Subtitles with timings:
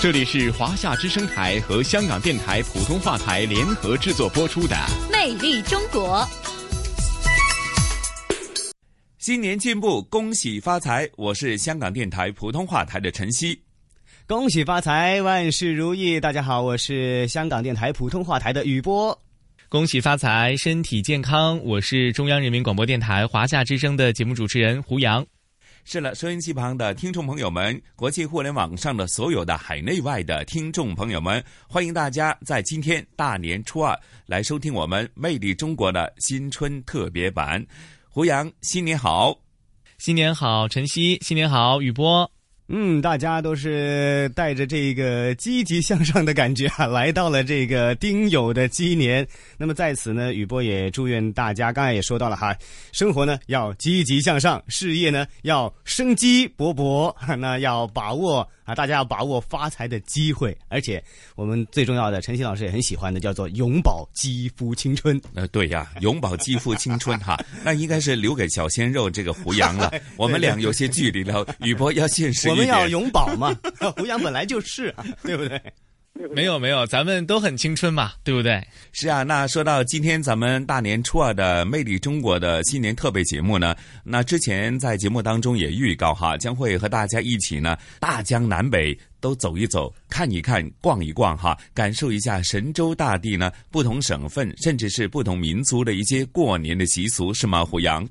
[0.00, 4.76] 这里是华夏之声台和香港电台普通话台联合制作播出的
[5.10, 6.18] 《魅力中国》。
[9.18, 11.08] 新年进步，恭喜发财！
[11.16, 13.60] 我是香港电台普通话台的陈曦。
[14.28, 16.20] 恭喜发财，万事如意！
[16.20, 19.20] 大家好，我是香港电台普通话台的雨波。
[19.68, 21.58] 恭喜发财，身体健康！
[21.64, 25.26] 我是中央人民广播电台华夏之声的节目主持人胡杨。
[25.90, 37.66] 是了，收音机旁的听众朋友们，国际互联网上的所有的海内外的听众朋友们，欢迎大家在今天大年初二来收听我们《魅力中国》的新春特别版。
[38.10, 39.34] 胡杨，新年好！
[39.96, 42.30] 新年好，晨曦，新年好，雨波。
[42.70, 49.26] 嗯，大家都是带着这个积极向上的感觉啊，来到了这个丁酉的鸡年。
[49.56, 52.54] 那么在此呢，雨波也祝愿大家，刚才也说到了哈，
[52.92, 60.54] 生活呢要积极向上，事业呢要生机勃勃，那要把握啊，大家要把握发财的机会。
[60.68, 61.02] 而且
[61.34, 65.18] 我们最重要的，陈曦老师也很喜欢的，叫做永葆肌肤青春。
[65.34, 69.90] 呃，对呀，永葆肌肤青春哈， 那应该是留给小鲜肉这个胡杨了。
[70.16, 72.50] 我们俩有些距离了， 宇波要现实。
[72.50, 73.58] 我们要永葆嘛，
[73.96, 75.58] 胡杨本来就是，对不对？
[76.34, 78.60] 没有没有，咱们都很青春嘛，对不对？
[78.92, 97.64] 是啊，那说到今天咱们大年初二的《魅力中国》的新年特别节目呢，那之前在节目当中也预告哈，将会和大家一起呢，大江南北都走一走，看一看，逛一逛哈，感受一下神州大地呢不同省份甚至是不同民族的一些过年的习俗，是吗？
[97.64, 98.06] 胡杨。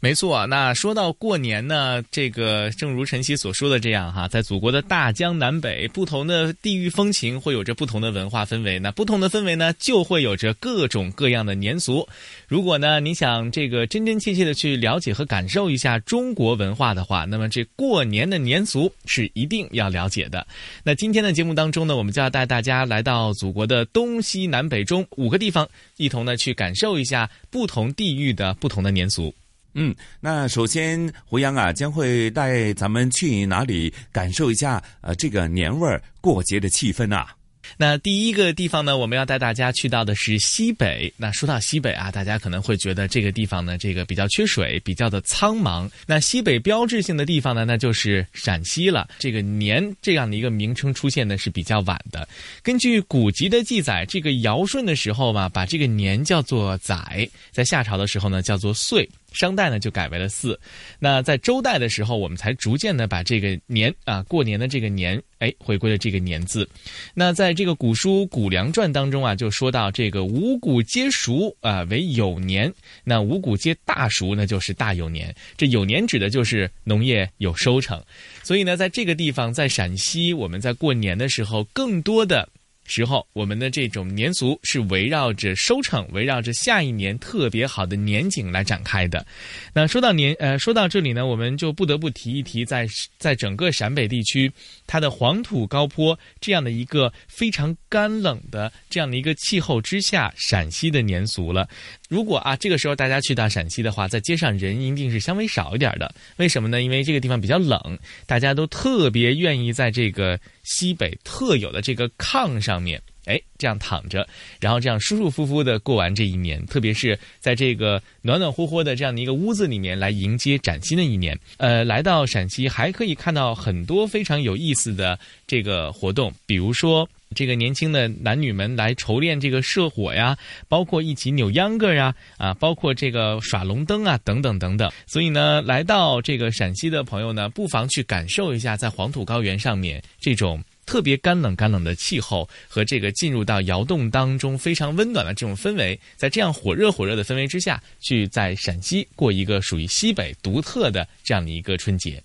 [0.00, 12.06] 没错，那说到过年呢，这个正如晨曦所说的这样哈，在祖国的大江南北，不同的地域风情会有着不同的文化氛围，那不同的氛围呢，就会有着各种各样的年俗。
[12.46, 20.46] 如果呢，你想这个真真切切的去了解和感受一下中国文化的话，那么这过年的年俗是一定要了解的。
[20.82, 29.34] 那今天的节目当中呢，我们就要带大家来到祖国的东西南北中五个地方，一同呢去感受一下不同地域的不同的年俗。
[29.74, 37.34] 嗯，那首先胡杨啊将会带咱们去哪里感受一下呃这个年味儿过节的气氛啊？
[37.78, 41.12] 那第一个地方呢，我们要带大家去到的是西北。
[41.16, 45.90] 那说到西北啊，大家可能会觉得这个地方呢，这个比较缺水，比较的苍茫。
[46.06, 49.08] 那西北标志性的地方呢，那就是陕西了。
[49.18, 52.28] 这个年这样的一个名称出现呢是比较晚的。
[52.62, 59.08] 根据古籍的记载，这个尧舜的时候嘛，把这个年叫做载；在夏朝的时候呢，叫做岁。
[59.34, 60.58] 商代呢就改为了四，
[60.98, 66.66] 那在周代的时候，我们才逐渐的把这个年啊过年的这个年，哎回归了这个年字。
[67.12, 75.34] 那在这个古书《谷梁传》当中啊，就说到这个五谷皆熟啊为有年，那五谷皆大熟那就是大有年。
[75.56, 78.02] 这有年指的就是农业有收成，
[78.42, 82.48] 所以呢，在这个地方，在陕西，我们在过年的时候，更多的。
[82.84, 89.24] 时候，我们的这种年俗是围绕着收成，围绕着下一年特别好的年景来展开的。
[89.72, 92.86] 那说到年，呃，说到这里呢，我们就不得不提一提，在
[93.18, 94.50] 在整个陕北地区，
[94.86, 101.68] 它的黄土高坡这样的一个非常干冷的这样的一个气候之下，陕西的年俗了。
[102.14, 106.14] 如果啊，这个时候大家去到陕西的话，在街上人一定是稍微少一点的。
[106.36, 106.80] 为什么呢？
[106.80, 114.24] 因为这个地方比较冷，大家都特别愿意在这个西北特有的这个炕上面，哎，这样躺着，
[114.60, 116.64] 然后这样舒舒服服的过完这一年。
[116.66, 121.36] 特别是在这个暖暖和和的这样的一个屋子里面来迎接崭新的一年。
[121.56, 125.18] 呃，来到陕西还可以看到很多非常有意思的
[125.48, 127.08] 这个活动，比如说。
[127.34, 130.36] 这个年轻的男女们来筹练这个射火呀，
[130.68, 134.90] 包括一起扭秧歌呀，啊，包括这个耍龙灯啊，等等等等。
[135.06, 152.22] 所以呢，来到这个陕西的朋友呢，不妨去感受一下在黄土高原上面这种特别干冷干冷的气候和这个进入到窑洞当中非常温暖的这种氛围，在这样火热火热的氛围之下去在陕西过一个属于西北独特的这样的一个春节。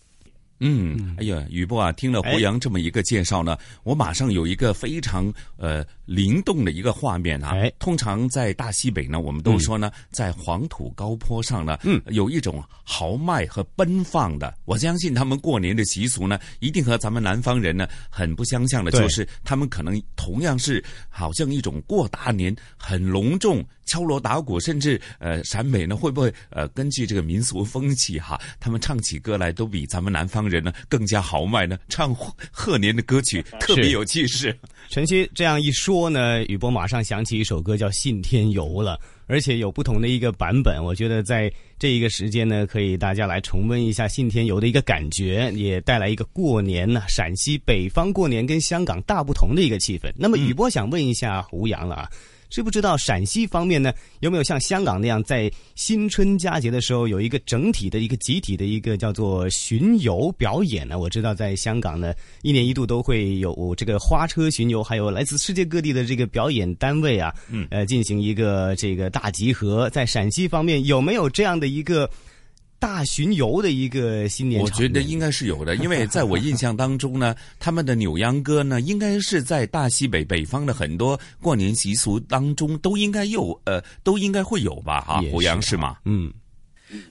[0.60, 7.52] 嗯，哎呀，雨波啊，听了胡杨这么一个介绍呢，我马上有一个非常呃灵动的一个画面啊。
[7.52, 14.54] 哎，通常在大西北呢，我们都说呢，在黄土高坡上呢，嗯，有一种豪迈和奔放的。
[14.66, 23.66] 我相信他们过年的习俗呢，一定和咱们南方人呢很不相像的，就是他们可能同样是好像一种过大年很隆重。
[23.90, 31.78] 敲锣打鼓，甚至呃，陕北呢会不会呃，根据这个民俗风气哈，他们唱起歌来都比咱们南方人呢更加豪迈呢？
[31.90, 32.16] 唱
[32.52, 34.56] 贺年的歌曲特别有气势。
[34.90, 40.84] 晨曦这样一说呢，雨波马上想起一首歌叫《信天游》了，而且有不同的一个版本。
[40.84, 50.12] 我觉得在这一个时间呢，可以大家来重温一下《信天游》的一个感觉，也带来一个过年呢，陕西北方过年跟香港大不同的一个气氛。
[50.16, 52.10] 那么雨波想问一下胡杨了啊。
[52.50, 60.98] 知不知道陕西方面呢，有没有像香港那样，在新春佳节的时候有一个整体的一个集体的一个叫做巡游表演呢？
[60.98, 69.90] 我知道在香港呢，一年一度都会有这个花车巡游，还有来自世界各地的这个表演单位啊，嗯，呃，进行一个这个大集合。
[69.92, 72.10] 在陕西方面有没有这样的一个？
[72.80, 85.02] 大巡游的一个新年，我觉得应该是有的， 因为在我印象当中呢， 他们的扭秧歌呢，应该是在大西北北方的很多过年习俗当中都应该有，呃，都应该会有吧？
[85.02, 85.98] 哈，胡杨是吗？
[86.06, 86.32] 嗯。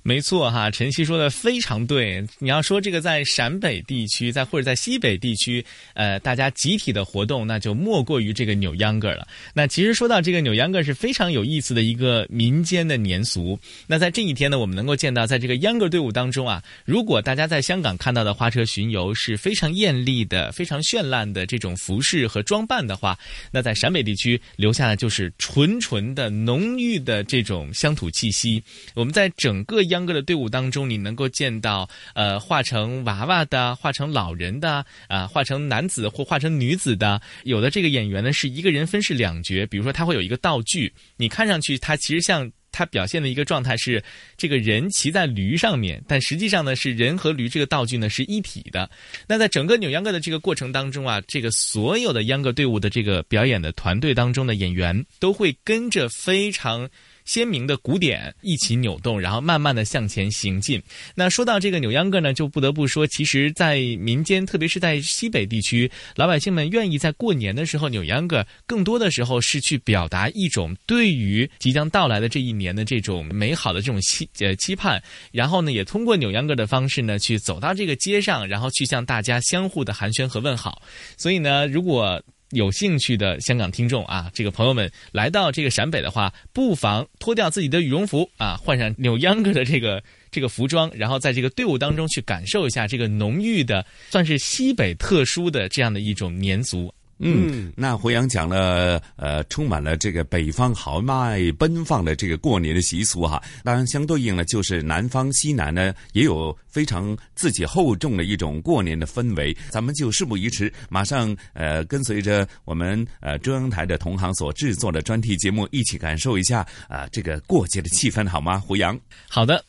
[0.03, 2.25] 没错哈，晨曦说的非常对。
[2.39, 5.65] 你要说这个在陕北地区，在或者在西北地区，
[5.95, 9.27] 呃，大家集体的活动，那就莫过于这个扭秧歌了。
[9.55, 13.59] 那其实说到这个扭秧歌是非常有意思的一个民间的年俗。
[13.87, 23.19] 那在这一天呢，我们能够见到，在这个秧歌队伍当中啊，如果大家在香港看到的花车巡游是非常艳丽的、非常绚烂的这种服饰和装扮的话，
[23.51, 28.63] 那在陕北地区留下的就是纯纯的浓郁的这种乡土气息。
[28.95, 37.21] 我们在整各秧歌的队伍当中，你能够见到呃化成娃娃的，化成老人的，啊化成男子或化成女子的。
[37.45, 44.03] 有的这个演员呢是一个人分饰两角，比如说他会有一个道具，你看上去他其实像他表现的一个状态是
[44.39, 48.89] 这个人骑在驴上面，但实际上呢是人和驴这个道具呢是一体的。
[49.27, 56.89] 那在整个扭秧歌的这个过程当中啊，这个所有的秧歌队伍的这个表演的团队当中的演员都会跟着非常。
[57.29, 60.83] 鲜明的鼓点一起扭动，然后慢慢的向前行进。
[61.15, 75.03] 那说到这个扭秧歌呢，就不得不说，其实，在民间，特别是在西北地区，老百姓们愿意在过年的时候扭秧歌，更多的时候是去表达一种对于即将到来的这一年的这种美好的这种期呃期盼。
[75.31, 80.81] 然后呢，也通过扭秧歌的方式呢，去走到这个街上，然后去向大家相互的寒暄和问好。
[81.19, 96.93] 所以呢，如果有兴趣的香港听众啊，这个朋友们来到这个陕北的话，不妨脱掉自己的羽绒服啊，换上扭秧歌的这个 这个服装，然后在这个队伍当中去感受一下这个浓郁的，算是西北特殊的这样的一种年俗。
[97.21, 103.43] 嗯，那胡杨讲了，呃，充满了这个北方豪迈奔放的这个过年的习俗哈。
[103.65, 109.57] 当然，相对应呢，就是南方西南呢也有非常自己厚重的一种过年的氛围。
[109.69, 118.59] 咱们就事不宜迟，马上呃，跟随着我们呃中央台的同行所制作的专题节目，一起感受一下啊这个过节的气氛，好吗？
[118.61, 118.99] 胡杨，
[119.29, 119.65] 好的。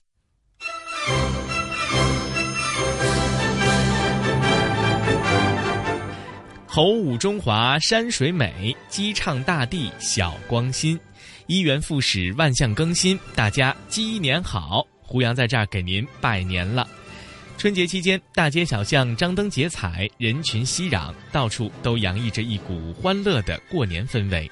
[6.71, 10.97] 猴舞中华山水美，鸡唱大地晓光新，
[11.47, 14.85] 一元复始万象更新，大家鸡年好！
[15.01, 16.87] 胡杨在这儿给您拜年了。
[17.57, 24.49] 春节期间，大街小巷张灯结彩，人群熙攘，到处都洋溢着一股欢乐的过年氛围。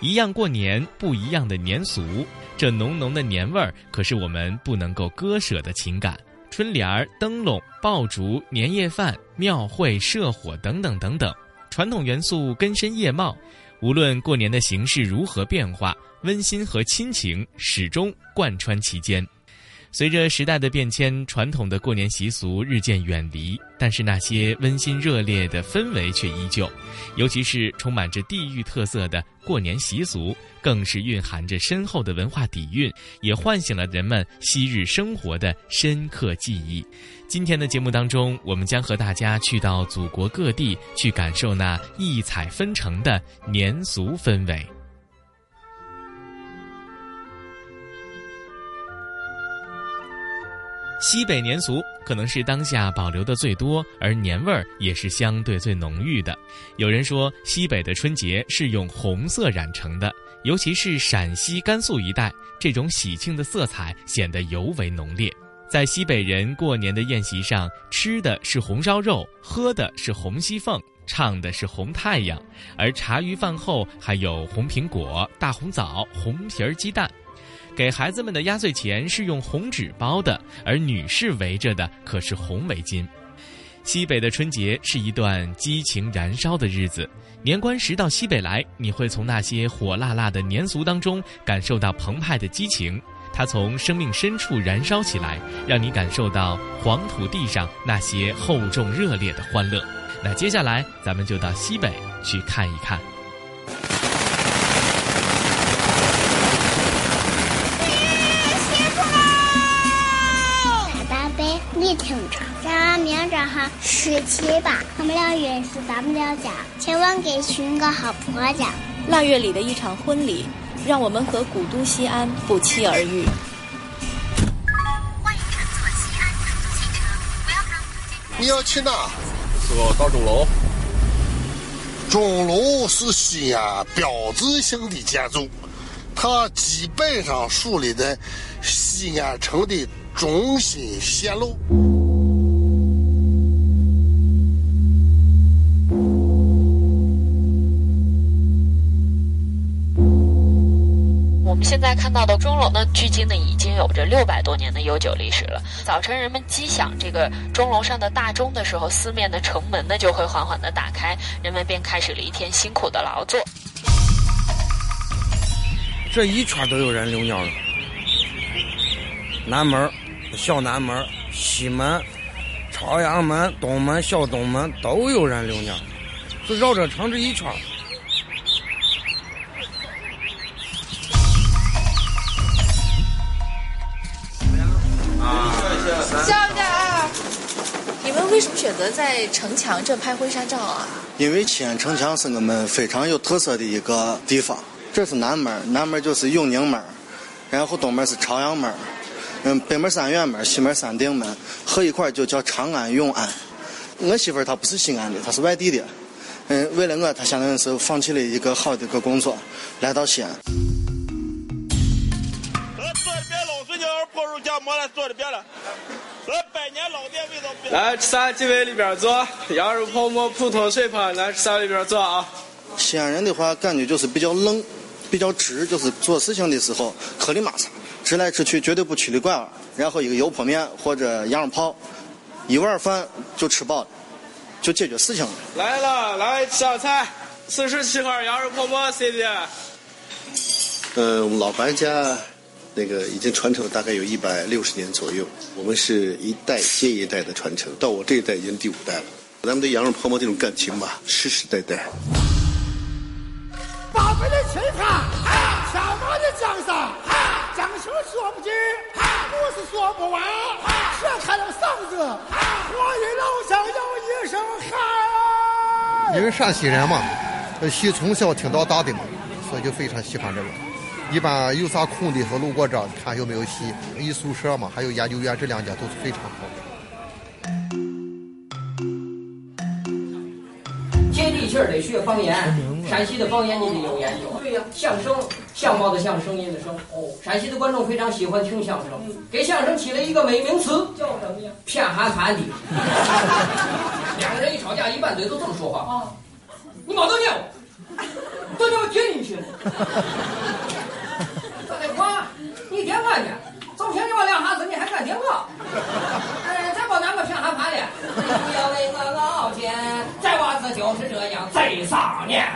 [0.00, 6.18] 一样过年，不一样的年俗，这浓浓的年味儿可是我们不能够割舍的情感。
[6.50, 11.32] 春联儿、灯笼、爆竹、年夜饭、庙会、社火等等等等。
[11.74, 13.36] 传统元素根深叶茂，
[13.82, 19.26] 无论过年的形式如何变化，温馨和亲情始终贯穿其间。
[19.90, 26.70] 随着时代的变迁，传统的过年习俗日渐远离，但是那些温馨热烈的氛围却依旧。
[27.16, 32.88] 尤其是充满着地域特色的过年习俗，更是蕴含着深厚的文化底蕴，
[33.20, 36.84] 也唤醒了人们昔日生活的深刻记忆。
[37.34, 44.64] 今天的节目当中，我们将和大家去到祖国各地，去感受那异彩纷呈的年俗氛围。
[51.00, 56.38] 西北年俗可能是当下保留的最多，而年味儿也是相对最浓郁的。
[56.76, 60.14] 有人说，西北的春节是用红色染成的，
[60.44, 65.28] 尤其是陕西、甘肃一带，这种喜庆的色彩显得尤为浓烈。
[65.74, 72.40] 在西北人过年的宴席上，吃的是红烧肉，喝的是红西凤，唱的是红太阳，
[72.78, 77.10] 而茶余饭后还有红苹果、大红枣、红皮儿鸡蛋。
[77.74, 83.04] 给孩子们的压岁钱是用红纸包的，而女士围着的可是红围巾。
[83.82, 87.10] 西北的春节是一段激情燃烧的日子。
[87.42, 93.02] 年关时到西北来，你会从那些火辣辣的年俗当中感受到澎湃的激情，
[93.34, 99.82] 它从生命深处燃烧起来，让你感受到黄土地上那些厚重热烈的欢乐。
[100.22, 102.98] 那接下来，咱们就到西北去看一看。
[111.76, 118.68] 你听着，咱明早上十七八，他们俩认识咱们俩家，千万给寻个好婆家。
[119.08, 120.46] 腊月里的一场婚礼，
[120.86, 123.24] 让我们和古都西安不期而遇。
[125.22, 126.98] 欢迎乘坐西安成都汽车，
[127.44, 127.70] 不要靠
[128.08, 128.44] 近。
[128.44, 128.90] 你要去哪？
[129.66, 130.46] 说到钟楼。
[132.10, 135.48] 钟楼是西安标志性的建筑，
[136.14, 138.16] 它基本上树立在
[138.62, 139.88] 西安城的。
[140.16, 141.58] 中心线路。
[151.74, 155.60] 现在看到的钟楼呢，距今呢已经有着六百多年的悠久历史了。
[155.84, 163.40] 早晨人们击响这个钟楼上的大钟的时候，四面的城门呢就会缓缓的打开，人们便开始了一天辛苦的劳作。
[166.12, 167.50] 这一圈都有人留鸟了，
[169.44, 169.90] 南门。
[170.36, 172.00] 小南门、西门、
[172.70, 175.74] 朝阳门、东门、小东门都有人留鸟，
[176.48, 177.48] 就绕着城这一圈。
[188.34, 190.88] 为什么选择在城墙这拍婚纱照啊？
[191.18, 194.58] 因为西安城墙是我们非常有特色的一个地方。
[194.92, 196.82] 这是南门，南门就是永宁门，
[197.48, 198.74] 然后东门是朝阳门。
[199.44, 203.28] 嗯，北门三院门，西门三定门，合一块就叫长安永安。
[203.98, 205.84] 我媳妇儿她不是西安的，她是外地的。
[206.48, 209.38] 嗯，为了我，她相当于是放弃了一个好的个工作，
[209.78, 210.30] 来到西安。
[217.70, 222.26] 来，三几位里边坐，羊肉泡馍、普通水盆，来三里边坐啊。
[222.76, 224.62] 西安人的话，感觉就是比较愣，
[225.10, 227.68] 比较直，就是做事情的时候颗粒马撒。
[228.04, 231.74] 直来直去绝对不曲里拐弯，然后一个油泼面或者羊肉泡，
[232.46, 233.88] 一碗饭就吃饱了，
[234.60, 235.30] 就解决事情了。
[235.56, 237.08] 来了，来上菜，
[237.48, 239.26] 四十七号羊肉泡馍，谢谢。
[240.96, 242.16] 呃，我们老白家
[242.74, 249.04] 那个已经传承了大概有一百六十年左右，我们是一代接一代的传承，到我这一代已经第五代了。
[249.42, 251.86] 咱们对羊肉泡馍这种感情吧，世世代代。
[253.92, 254.84] 宝贝的青菜，
[255.72, 256.90] 小马的江山。
[257.56, 258.50] 讲声说不尽，
[259.30, 260.20] 故事说不完，
[260.98, 266.16] 扯开了嗓子，我的老乡有一声喊。
[266.16, 267.00] 因为陕西人嘛，
[267.70, 269.00] 喜从小听到大的嘛，
[269.48, 270.48] 所以就非常喜欢这个。
[271.12, 273.72] 一般有啥空的时候路过这，看有没有戏。
[273.98, 276.64] 一宿舍嘛，还有研究院这两家都是非常好的。
[281.12, 282.34] 接地气儿得学方言，
[282.88, 284.40] 陕西的方言你得有研究。
[284.42, 285.14] 对呀，相声。
[285.54, 286.74] 相貌的相，声音的声。
[286.92, 288.90] 哦，陕西的观众非常喜欢听相声，
[289.30, 291.52] 给相声起了一个美名词，叫什么呀？
[291.64, 292.40] 偏寒寒的。
[294.18, 295.94] 两个人一吵架，一拌嘴都这么说话。
[295.94, 296.10] 啊，
[296.84, 297.38] 你毛都念我，
[298.58, 299.38] 都叫我听你去。
[303.18, 305.46] 你点我去，走前你我两下子，你还敢顶我？
[306.48, 307.76] 哎，再把两 个偏寒怕的，
[308.14, 309.74] 不要为我老天，
[310.20, 312.46] 再娃子就是这样贼丧年。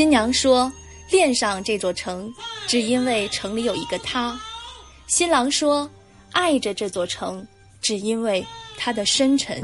[0.00, 0.72] 新娘说
[1.12, 2.32] ：“恋上这座城，
[2.66, 4.34] 只因为城里有一个他。”
[5.06, 5.86] 新郎说
[6.32, 7.46] ：“爱着这座城，
[7.82, 8.42] 只因为
[8.78, 9.60] 它的深沉。”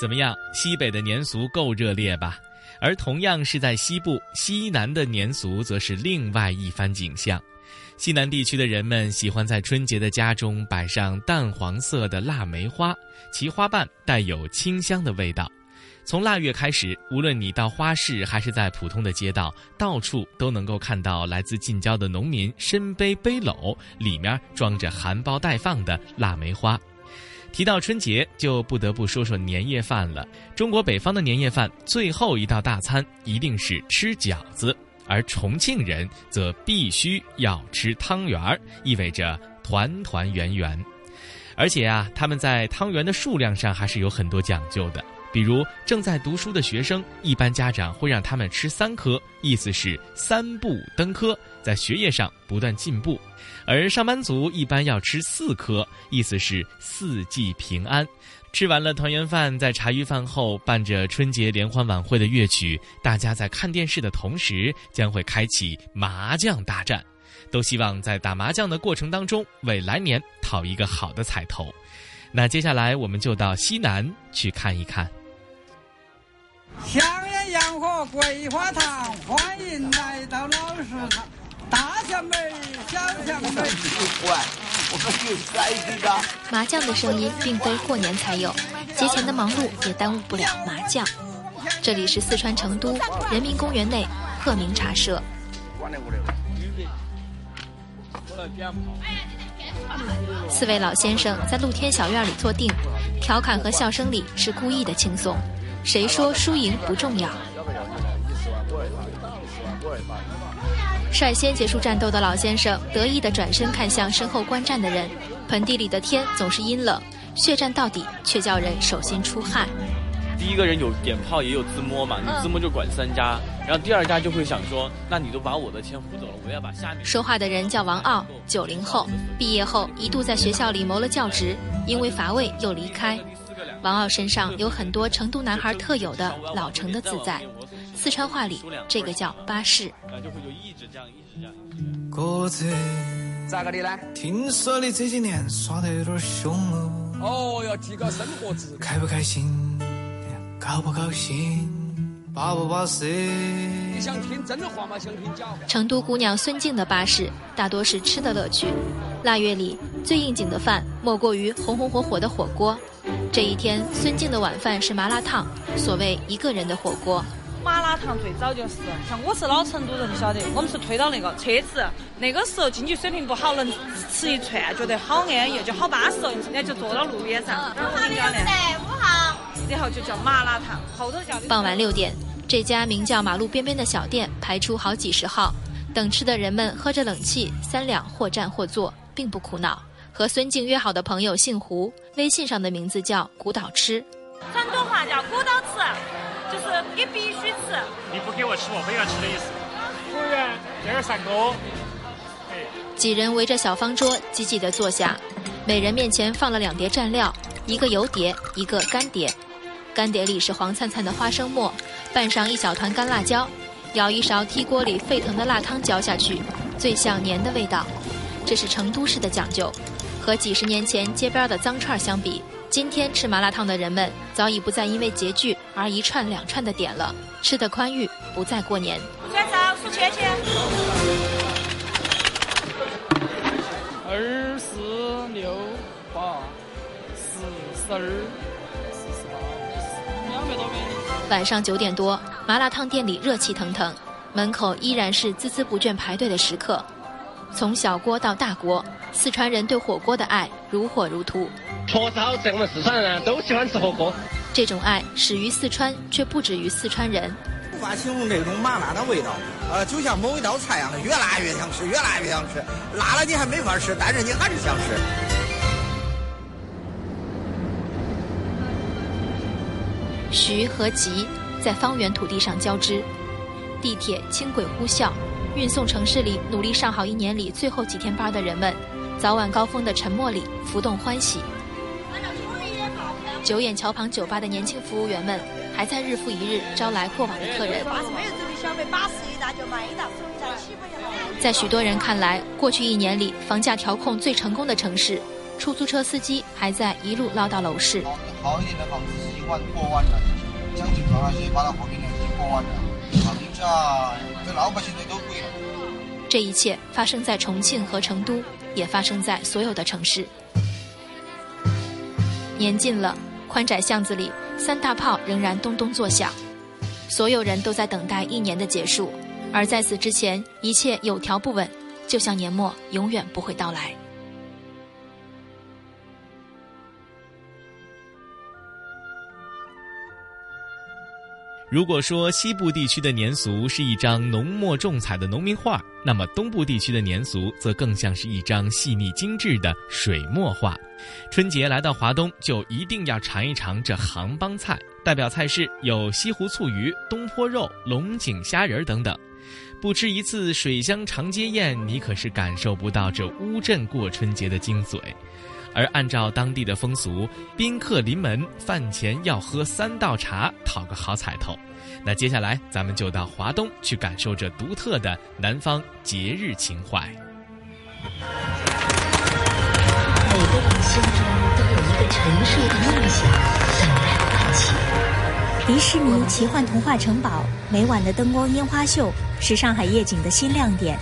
[0.00, 0.34] 怎么样？
[0.54, 2.38] 西北的年俗够热烈吧？
[2.80, 7.38] 而同样是在西部，西南的年俗则是另外一番景象。
[7.98, 12.94] 西南地区的人们喜欢在春节的家中摆上淡黄色的腊梅花，
[13.30, 15.46] 其花瓣带有清香的味道。
[16.02, 26.80] 从腊月开始，无论你到花市还是在普通的街道，到处都能够看到来自近郊的农民身背背篓，里面装着含苞待放的腊梅花。
[27.52, 30.26] 提到春节，就不得不说说年夜饭了。
[30.54, 34.76] 中国北方的年夜饭最后一道大餐一定是吃饺子，
[35.06, 40.82] 而重庆人则必须要吃汤圆儿，意味着团团圆圆。
[41.56, 45.04] 而且啊，他们在汤圆的数量上还是有很多讲究的。
[45.32, 53.14] 比如正在读书的学生，一般家长会让他们吃三颗，意思是三步登科，在学业上不断进步；
[53.70, 58.04] 而上班族一般要吃四颗，意思是四季平安。
[58.52, 67.00] 吃完了团圆饭，在茶余饭后伴着春节联欢晚会的乐曲，大家在看电视的同时，将会开启麻将大战，
[67.48, 71.72] 都希望在打麻将的过程当中，为来年讨一个好的彩头。
[72.32, 75.08] 那接下来我们就到西南去看一看。
[76.84, 77.00] 香
[77.30, 81.22] 烟洋火桂花糖，欢迎来到老市场。
[81.70, 82.36] 大香梅，
[82.88, 83.62] 小香梅。
[86.50, 88.52] 麻将的声音并非过年才有，
[88.96, 91.06] 节前的忙碌也耽误不了麻将。
[91.80, 92.98] 这里是四川成都
[93.30, 94.04] 人民公园内
[94.42, 95.22] 鹤鸣茶社。
[100.48, 102.68] 四位老先生在露天小院里坐定，
[103.20, 105.36] 调侃和笑声里是故意的轻松。
[105.84, 107.28] 谁说输赢不重要？
[111.12, 115.08] 率先结束战斗的老先生得意地转身看向身后观战的人。
[115.48, 117.00] 盆地里的天总是阴冷，
[117.34, 119.68] 血战到底却叫人手心出汗。
[120.38, 127.04] 第一个人有点炮也有自摸嘛，你自摸就管三家，然后第二家就会想说，那你都把我的钱胡走了，我要把下面。
[127.04, 131.54] 说话的人叫王傲，九零后，毕业后一度在学校里谋了教职，
[131.86, 133.18] 因为乏味又离开。
[133.82, 137.42] 王傲身上有很多成都男孩特有的老成的自在，
[138.02, 139.92] 四川话里这个叫巴适。
[142.10, 142.64] 哥子，
[143.46, 143.98] 咋个的呢？
[144.14, 147.12] 听说你这几年耍得有点凶哦。
[147.20, 148.78] 哦，要提高生活质量。
[148.78, 149.78] 开不开心？
[150.58, 151.68] 高不高兴？
[152.32, 153.04] 巴不巴适？
[153.04, 154.98] 你想听真话吗？
[154.98, 155.58] 想听假话？
[155.68, 158.68] 成都姑娘孙静的巴士大多是吃的乐趣。
[159.24, 162.74] 腊月里最应景的饭莫过于红红火火的火锅。
[163.30, 167.22] 这一天，孙静的晚饭是麻辣烫，所谓一个人的火锅。
[167.62, 168.76] 麻辣烫最早就是，
[169.08, 171.84] 像我是老成都人，晓得，我们是推到那个车子，
[172.18, 173.70] 那个时候经济水平不好，能
[174.10, 177.70] 吃一串，觉得好安逸，就好巴适，人家就坐到路边上。
[177.76, 178.32] 五号两
[178.82, 179.36] 五号，
[179.68, 181.38] 然后就叫麻辣烫，后头叫。
[181.48, 182.14] 傍晚六点，
[182.48, 185.52] 这家名叫马路边边的小店排出好几十号，
[185.94, 189.80] 等吃的人们喝着冷气，三两或站或坐，并不苦恼。
[190.12, 194.04] 和孙静约好的朋友姓胡，微信上的名字叫古岛吃。
[194.52, 196.19] 成都话叫古岛吃，
[196.80, 197.78] 就是你必须吃。
[198.12, 199.44] 你不给我吃，我非要吃的意思。
[200.10, 200.48] 服务员，
[200.84, 201.54] 这儿三个。
[202.96, 205.16] 几人围着小方桌挤挤的坐下，
[205.66, 207.32] 每人面前放了两碟蘸料，
[207.66, 209.32] 一个油碟，一个干碟。
[209.94, 211.72] 干碟里是黄灿灿的花生末，
[212.12, 213.48] 拌上一小团干辣椒，
[213.94, 216.40] 舀一勺踢锅里沸腾的辣汤浇下去，
[216.78, 217.86] 最像年的味道。
[218.46, 219.70] 这是成都市的讲究。
[220.20, 229.00] 和几十年前街边的脏串相比，今天吃麻辣烫的人们早已不再因为拮据而一串两串的点了，吃的宽裕，不再过年。
[229.28, 230.30] 算账，数钱钱。
[234.08, 234.78] 二四
[235.34, 235.52] 六
[236.14, 236.38] 八
[237.16, 237.40] 四
[237.74, 237.98] 十二
[238.92, 239.34] 四十八，
[240.30, 241.28] 两百多元。
[241.28, 243.92] 晚上九点多，麻辣烫店里热气腾腾，
[244.32, 246.84] 门口依然是孜孜不倦排队的食客，
[247.52, 248.84] 从小锅到大锅。
[249.12, 251.48] 四川人对火锅的爱如火如荼，
[251.86, 252.48] 确实好吃。
[252.50, 254.12] 我们四川人都喜欢吃火锅。
[254.52, 257.34] 这种爱始于四川，却不止于四川人。
[257.74, 259.34] 无法形容那种麻辣的味道，
[259.70, 262.62] 呃，就像某一道菜一样的，越辣越想吃，越辣越想吃。
[262.96, 264.82] 辣了你还没法吃，但是你还是想吃。
[270.30, 271.26] 徐和吉
[271.62, 273.02] 在方圆土地上交织，
[273.82, 275.10] 地铁轻轨呼啸。
[275.56, 278.72] 运送城市里努力上好一年里最后几天班的人们，
[279.20, 281.40] 早晚高峰的沉默里浮动欢喜。
[283.44, 285.38] 九眼桥旁酒吧的年轻服务员们，
[285.76, 287.84] 还在日复一日招来过往的客人。
[291.38, 295.20] 在许多人看来，过去一年里房价调控最成功的城市，
[295.58, 298.02] 出租车司机还在一路唠叨楼市。
[298.42, 300.18] 好一点的房子是一万过万的，
[300.74, 302.70] 将近那些八大和平的已经过万的，
[303.22, 304.14] 房价
[304.46, 305.46] 这老百姓的都贵了。
[306.26, 308.40] 这一切发生在重庆和成都，
[308.74, 310.26] 也发生在所有的城市。
[312.58, 313.16] 年近了，
[313.48, 316.32] 宽窄巷子里三大炮仍然咚咚作响，
[317.08, 319.10] 所有人都在等待一年的结束，
[319.52, 321.68] 而在此之前，一切有条不紊，
[322.06, 323.94] 就像年末永远不会到来。
[331.70, 340.76] 如果说西部地区的年俗是一张浓墨重彩的农民画，那么东部地区的年俗则更像是一张细腻精致的水墨画。
[341.30, 344.76] 春节来到华东，就一定要尝一尝这杭帮菜。
[345.04, 349.16] 代表菜式有西湖醋鱼、东坡肉、龙井虾仁等等。
[349.80, 355.00] 不吃一次水乡长街宴，你可是感受不到这乌镇过春节的精髓。
[355.74, 361.58] 而按照当地的风俗，宾客临门，饭前要喝三道茶，讨个好彩头。
[362.04, 367.08] 那接下来，咱们就到华东去感受这独特的南方节日情怀。
[370.32, 371.10] 每个人心中
[371.56, 373.20] 都有一个沉睡的梦想，
[373.80, 374.74] 等待唤起。
[375.66, 380.98] 迪士尼奇幻童话城堡每晚的灯光烟花秀是上海夜景的新亮点。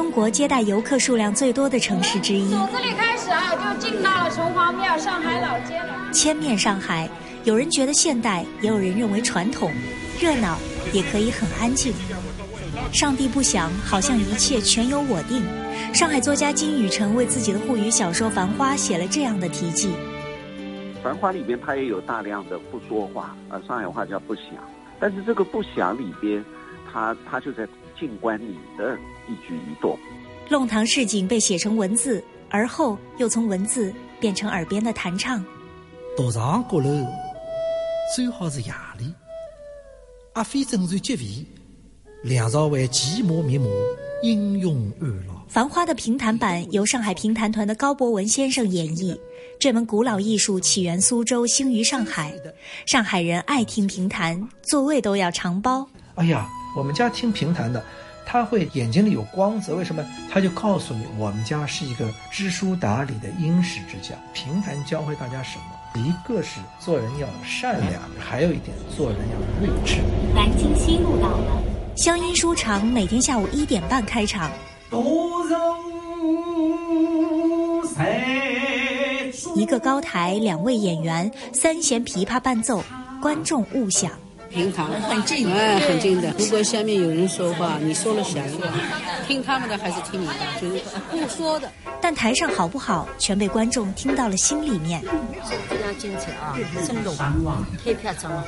[0.00, 2.48] 中国接待游客数量最多的城市之一。
[2.48, 6.10] 从这里开始啊，就进到了城隍庙上海老街了。
[6.10, 7.06] 千面上海，
[7.44, 9.70] 有人觉得现代，也有人认为传统，
[10.18, 10.56] 热闹
[10.94, 11.92] 也可以很安静。
[12.94, 15.44] 上帝不想，好像一切全由我定。
[15.92, 19.88] 上海作家金宇澄为自己的沪语小说《繁花》写了这样的题记：
[21.04, 24.44] 《繁花》里边它也有大量的不说话，呃，上海话叫不想，
[24.98, 26.42] 但是这个不想里边，
[26.90, 28.96] 它它就在静观你的。
[29.30, 29.96] 一举一动，
[30.48, 35.44] 弄堂市井被写成文字，而后又从文字变成耳边的弹唱。
[36.16, 37.06] 独上阁楼，
[38.16, 39.14] 最好是夜里。
[40.32, 41.46] 阿飞正在结尾，
[42.24, 43.66] 梁朝伟寂寞密码，
[44.24, 45.34] 英勇安老。
[45.48, 49.16] 繁花的评弹版由上海评弹团的高博文先生演绎。
[49.60, 52.32] 这门古老艺术起源苏州，兴于上海。
[52.86, 55.88] 上海人爱听评弹，座位都要长包。
[56.16, 57.84] 哎呀，我们家听评弹的。
[58.32, 60.06] 他会眼睛里有光泽，为什么？
[60.30, 64.14] 他就告诉你，我们家是一个知书达理的殷实之家。
[64.32, 65.64] 平凡教会大家什么？
[66.00, 69.96] 一个是做人要善良，还有一点做人要睿智。
[70.32, 71.60] 南京西路到了，
[71.96, 74.48] 湘音书场每天下午一点半开场。
[79.56, 82.80] 一个高台，两位演员，三弦琵琶伴奏，
[83.20, 84.12] 观众勿响。
[84.50, 86.34] 平常很近，哎，很近的。
[86.36, 88.68] 如果下面有人说话，你说了响一个，
[89.26, 90.34] 听他们的还是听你的？
[90.60, 91.70] 就是不说的。
[92.00, 95.00] 但台上好不好，全被观众听到了心里面。
[95.68, 97.14] 非常精彩啊，生动，
[97.84, 98.42] 配票真好，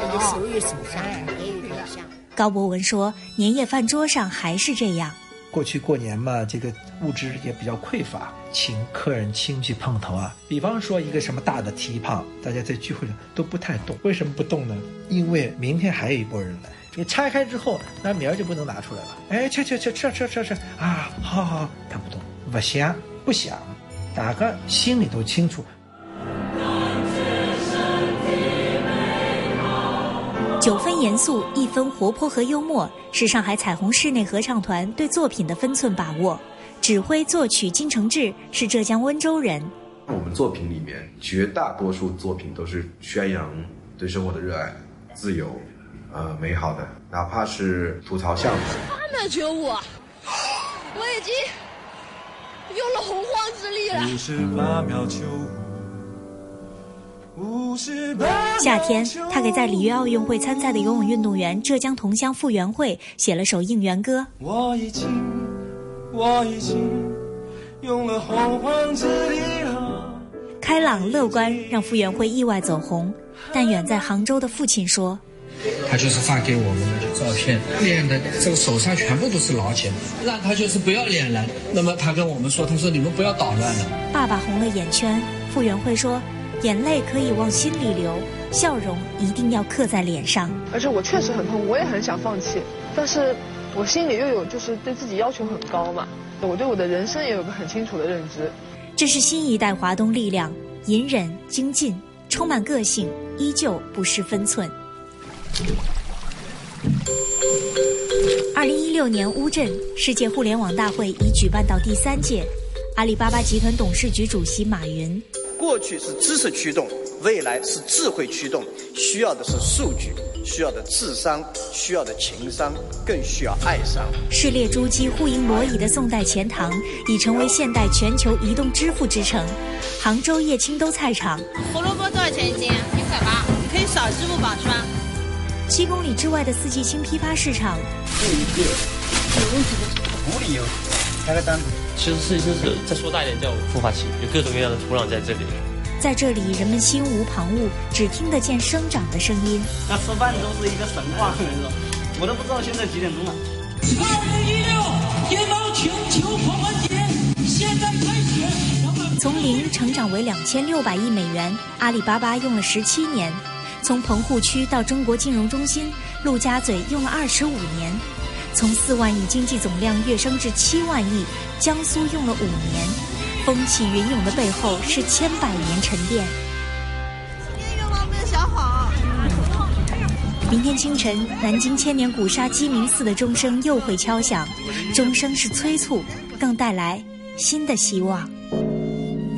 [0.00, 1.02] 感觉手语手上
[1.40, 2.02] 也有点像。
[2.34, 5.12] 高博文说：“年夜饭桌上还是这样。”
[5.50, 10.34] 过去过年嘛，这个物质也比较匮乏，请客人亲戚碰头啊。
[10.48, 13.96] 比方说一个什么大的提胖，大家在聚会上都不太动。
[14.02, 14.76] 为什么不动呢？
[15.08, 19.08] 因为明天还有一拨人来，你拆开之后，那明儿就不能拿出来了。
[19.30, 21.10] 哎，吃吃吃吃吃吃吃啊！
[21.22, 23.58] 好好好，他不动，不想不想，
[24.14, 25.64] 大家心里都清楚。
[31.06, 36.36] 严肃，一分活泼和幽默，是上海彩虹室内合唱团对作品的分寸把握。
[36.80, 39.64] 指挥作曲金承志是浙江温州人。
[40.08, 43.48] 我们作品里面绝大多数作品都是宣扬
[43.96, 44.74] 对生活的热爱、
[45.14, 45.46] 自由、
[46.12, 48.76] 呃美好的，哪怕是吐槽相声。
[48.88, 51.32] 他们觉悟，我已经
[52.76, 54.12] 用了洪荒之力了。
[54.12, 55.20] 五十八秒九
[58.60, 64.26] 夏天，他给在里约奥运会参赛的游泳运动员浙江同乡傅园慧写了首应援歌。
[64.38, 65.06] 我已经，
[66.14, 66.78] 我已经
[67.82, 70.18] 用了洪荒之力了。
[70.62, 73.12] 开朗乐观让傅园慧意外走红，
[73.52, 75.18] 但远在杭州的父亲说
[75.90, 79.92] ：“他就是发给我们的照片，练的这个手上全部都是老茧，
[80.24, 81.44] 让他就是不要脸了。
[81.74, 85.20] 那么他跟我们说，他说你们不要捣乱了。”爸爸红了眼圈，
[85.52, 86.18] 傅园慧说。
[86.62, 88.18] 眼泪可以往心里流，
[88.50, 90.50] 笑容一定要刻在脸上。
[90.72, 92.60] 而且我确实很痛，我也很想放弃，
[92.94, 93.36] 但是
[93.74, 96.08] 我心里又有就是对自己要求很高嘛。
[96.40, 98.50] 我对我的人生也有个很清楚的认知。
[98.96, 100.52] 这是新一代华东力量，
[100.86, 101.94] 隐忍精进，
[102.28, 104.70] 充满个性，依旧不失分寸。
[108.54, 112.44] 二零一六年乌镇世界互联网大会已举办到第三届，
[112.96, 115.22] 阿里巴巴集团董事局主席马云。
[115.66, 116.86] 过去是知识驱动，
[117.22, 122.72] 未来是智慧驱动，需要的是数据，需要的智商，需要的情商，
[123.04, 124.04] 更需要爱商。
[124.30, 126.70] 视列珠玑、互银裸椅的宋代钱塘，
[127.08, 129.44] 已成为现代全球移动支付之城。
[130.00, 131.36] 杭州叶青都菜场，
[131.72, 132.70] 胡萝卜多少钱一斤？
[132.70, 134.86] 一块八，你可以扫支付宝是吗？
[135.68, 137.76] 七公里之外的四季青批发市场。
[138.20, 138.70] 这一个
[139.40, 140.62] 有问题的土里有，
[141.26, 141.58] 开个单。
[141.96, 145.40] 其实是，就是再说大一点叫孵化器，有各种各样的土壤在这里。
[145.98, 149.60] 在这里，人们心无旁骛，只听得见生长的声音。
[149.88, 151.34] 那吃饭都是一个神话，
[152.20, 153.32] 我都不知道现在几点钟了。
[153.98, 156.94] 二零一六夜猫全球狂欢节
[157.46, 159.18] 现在开始。
[159.18, 163.32] 从零成长为两千六百亿美元，阿里巴巴用了十七年。
[163.82, 167.90] 从棚户区到中国金融中心，陆家嘴用了二十五年；
[168.56, 171.26] 从四万亿经济总量跃升至七万亿，
[171.60, 172.88] 江苏用了五年。
[173.44, 176.26] 风起云涌的背后是千百年沉淀。
[177.38, 178.90] 今天愿望变小好。
[180.50, 184.48] 明天清晨，南京千年古刹鸡鸣寺的钟声又会敲响，
[184.94, 186.02] 钟声是催促，
[186.40, 187.04] 更带来
[187.36, 188.26] 新的希望。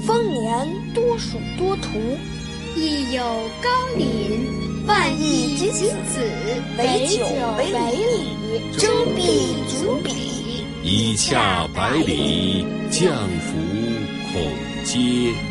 [0.06, 1.98] 丰年多属多图。
[2.76, 3.22] 亦有
[3.60, 4.46] 高邻，
[4.88, 5.86] 万亿之子，
[6.78, 7.26] 为酒
[7.58, 9.22] 为礼，周必
[9.68, 10.64] 足彼。
[10.82, 13.58] 以洽百里，降服
[14.32, 14.40] 恐
[14.84, 15.47] 皆。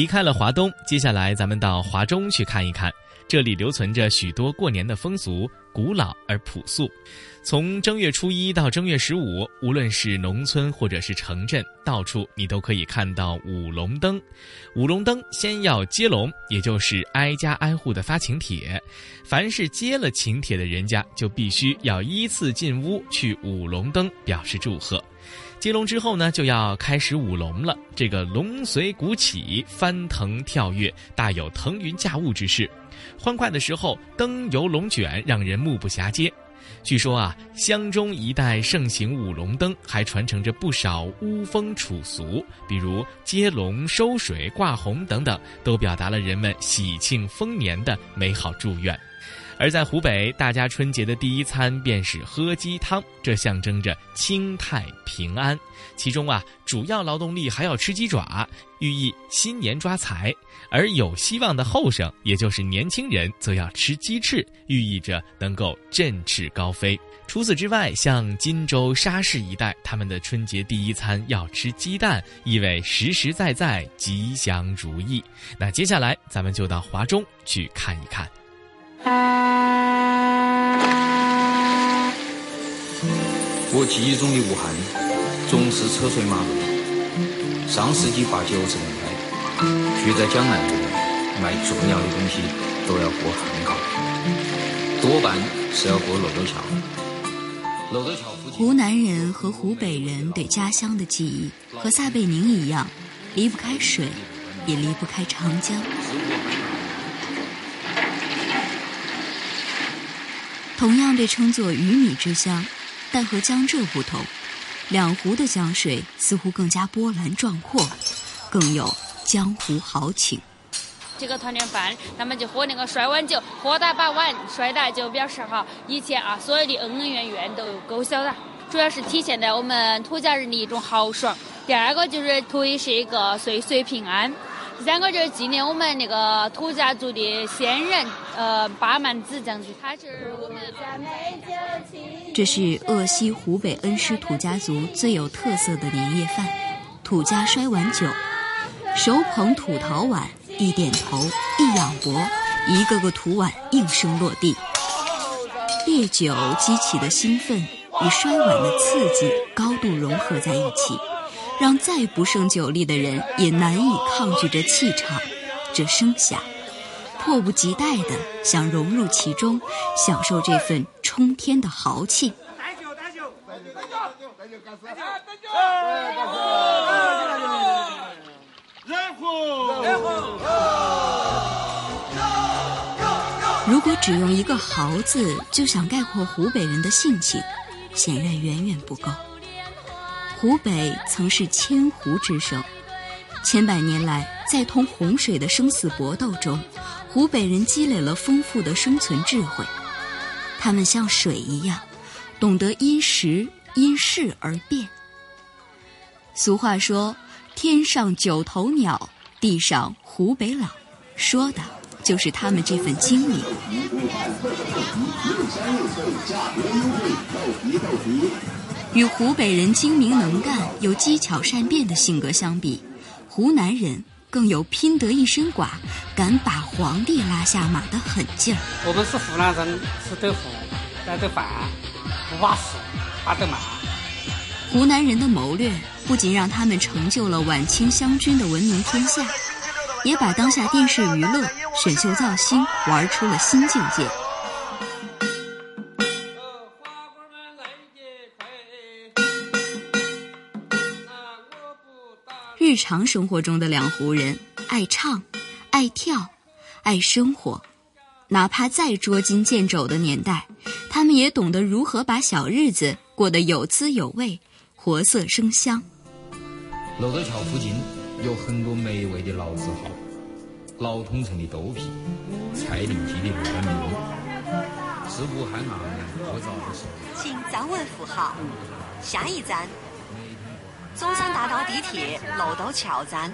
[0.00, 2.90] 离开了华东，接下来咱们到华中去看一看。
[3.28, 6.90] 这里留存着许多过年的风俗，古老而朴素。
[7.42, 14.18] 从正月初一到正月十五，无论是农村或者是城镇，到处你都可以看到舞龙灯。
[14.74, 18.82] 舞龙灯先要接龙，也就是挨家挨户的发请帖。
[19.22, 25.04] 凡是接了请帖的人家，就必须要依次进屋去舞龙灯，表示祝贺。
[25.60, 27.76] 接龙之后呢，就要开始舞龙了。
[27.94, 32.68] 这个龙随鼓起，翻腾跳跃，大有腾云驾雾之势。
[33.18, 36.32] 欢快的时候，灯游龙卷，让人目不暇接。
[36.82, 48.98] 据说啊，湘中一带盛行舞龙灯，还传承着不少巫风楚俗，比如接龙、收水、挂红等等，都表达了人们喜庆丰年的美好祝愿。
[49.60, 55.56] 而在湖北，大家春节的第一餐便是喝鸡汤，这象征着清泰平安。
[55.96, 60.32] 其中啊，主要劳动力还要吃鸡爪，寓意新年抓财；
[60.70, 66.98] 而有希望的后生，也就是年轻人，则要吃鸡翅，寓意着能够振翅高飞。
[67.26, 75.22] 除此之外，像荆州、沙市一带，他们的春节第一餐要吃鸡蛋，意味实实在在吉祥如意。
[75.58, 78.26] 那接下来，咱们就到华中去看一看。
[83.72, 84.74] 我记忆中的武汉
[85.48, 86.48] 总是车水马龙。
[87.66, 89.06] 上世纪八九十年代，
[90.04, 90.82] 住在江南的人
[91.40, 92.42] 买重要的东西
[92.86, 93.72] 都要过汉口，
[95.00, 95.38] 多半
[95.72, 96.60] 是要过郦州桥。
[97.92, 98.58] 郦州桥附近。
[98.58, 102.86] 湖南人和湖北人对家乡的记忆，和撒贝宁一样，
[103.34, 104.08] 离不开水，
[104.66, 105.80] 也离不开长江。
[110.80, 112.64] 同样被称作鱼米之乡，
[113.12, 114.18] 但和江浙不同，
[114.88, 117.86] 两湖的江水似乎更加波澜壮阔，
[118.48, 118.90] 更有
[119.22, 120.40] 江湖豪情。
[121.18, 128.34] 这个团年饭，他们就喝那个摔碗酒，喝大把碗，摔大就表示哈，以前啊所有的恩恩怨怨都勾销了，
[128.70, 131.36] 主要是体现在我们土家人的一种豪爽。
[131.66, 134.32] 第二个就是图的是一个岁岁平安。
[134.80, 139.68] 第三个就是纪念我们那个土家族的先人，呃，巴曼子这样子。
[139.78, 140.58] 他是我们。
[142.34, 146.48] 这是鄂西湖北恩施土家族最有特色的年夜饭，
[147.04, 148.06] 土家摔碗酒，
[148.96, 151.18] 手捧土陶碗，一点头，
[151.58, 152.14] 一仰脖，
[152.66, 154.56] 一个个土碗应声落地。
[155.86, 160.98] 烈酒激起的兴奋与摔碗的刺激高度融合在一起。
[161.60, 165.20] 让再不胜酒力的人也难以抗拒这气场，
[165.74, 166.40] 这声响，
[167.18, 169.60] 迫不及待地想融入其中，
[169.94, 172.32] 享受这份冲天的豪气。
[183.66, 187.38] 如果只用一个“豪”字就想概括湖北人的性情，
[187.94, 189.10] 显然远远不够。
[190.40, 192.64] 湖北曾是千湖之省，
[193.44, 196.58] 千百年来，在同洪水的生死搏斗中，
[197.10, 199.62] 湖北人积累了丰富的生存智慧。
[200.58, 201.78] 他们像水一样，
[202.38, 204.88] 懂得因时因势而变。
[206.34, 207.14] 俗话说
[207.54, 210.66] ：“天上九头鸟，地上湖北佬”，
[211.16, 211.60] 说的
[212.02, 213.44] 就是他们这份精明。
[218.92, 222.82] 与湖北人精明能干、有机巧善变的性格相比，
[223.28, 225.70] 湖南人更有拼得一身剐、
[226.16, 228.58] 敢把皇帝拉下马的狠劲儿。
[228.84, 230.38] 我们是湖南人，吃豆腐，
[231.06, 231.46] 带豆饭，
[232.30, 232.76] 不怕死，
[233.24, 233.60] 怕得慢。
[234.72, 235.70] 湖南人的谋略
[236.06, 239.24] 不仅让他们成就了晚清湘军的闻名天下，
[240.02, 241.48] 也把当下电视娱乐、
[241.80, 244.04] 选秀造星玩出了新境界。
[252.70, 255.20] 日常生活中的两湖人爱唱、
[255.70, 256.28] 爱跳、
[256.84, 257.60] 爱生活，
[258.28, 260.46] 哪怕再捉襟见肘的年代，
[260.88, 264.38] 他们也懂得如何把小日子过得有滋有味、
[264.76, 265.82] 活色生香。
[267.00, 267.74] 郦州桥附近
[268.24, 269.90] 有很多美味的老字号，
[270.78, 271.90] 老通城的豆皮、
[272.54, 273.90] 蔡林记的乱米，
[275.10, 275.70] 是武汉人
[276.24, 277.20] 过早的时候。
[277.20, 278.36] 请站稳扶好，
[279.02, 279.66] 下一站。
[280.98, 283.32] 中山大道地铁六道桥站，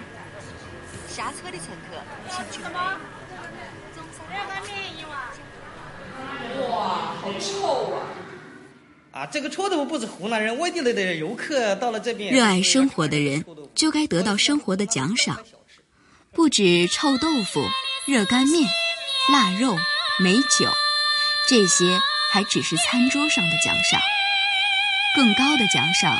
[1.09, 1.97] 下车的乘客
[2.29, 2.79] 请准备。
[6.69, 8.01] 哇，好臭啊！
[9.11, 12.33] 啊，这个臭豆腐不是湖南人，外地来的游客到了这边。
[12.33, 13.43] 热爱生活的人
[13.75, 15.37] 就该得到生活的奖赏。
[16.33, 17.63] 不止臭豆腐、
[18.05, 18.69] 热干面、
[19.31, 19.75] 腊肉、
[20.19, 20.69] 美酒，
[21.47, 21.99] 这些
[22.31, 23.99] 还只是餐桌上的奖赏。
[25.15, 26.15] 更高的奖赏，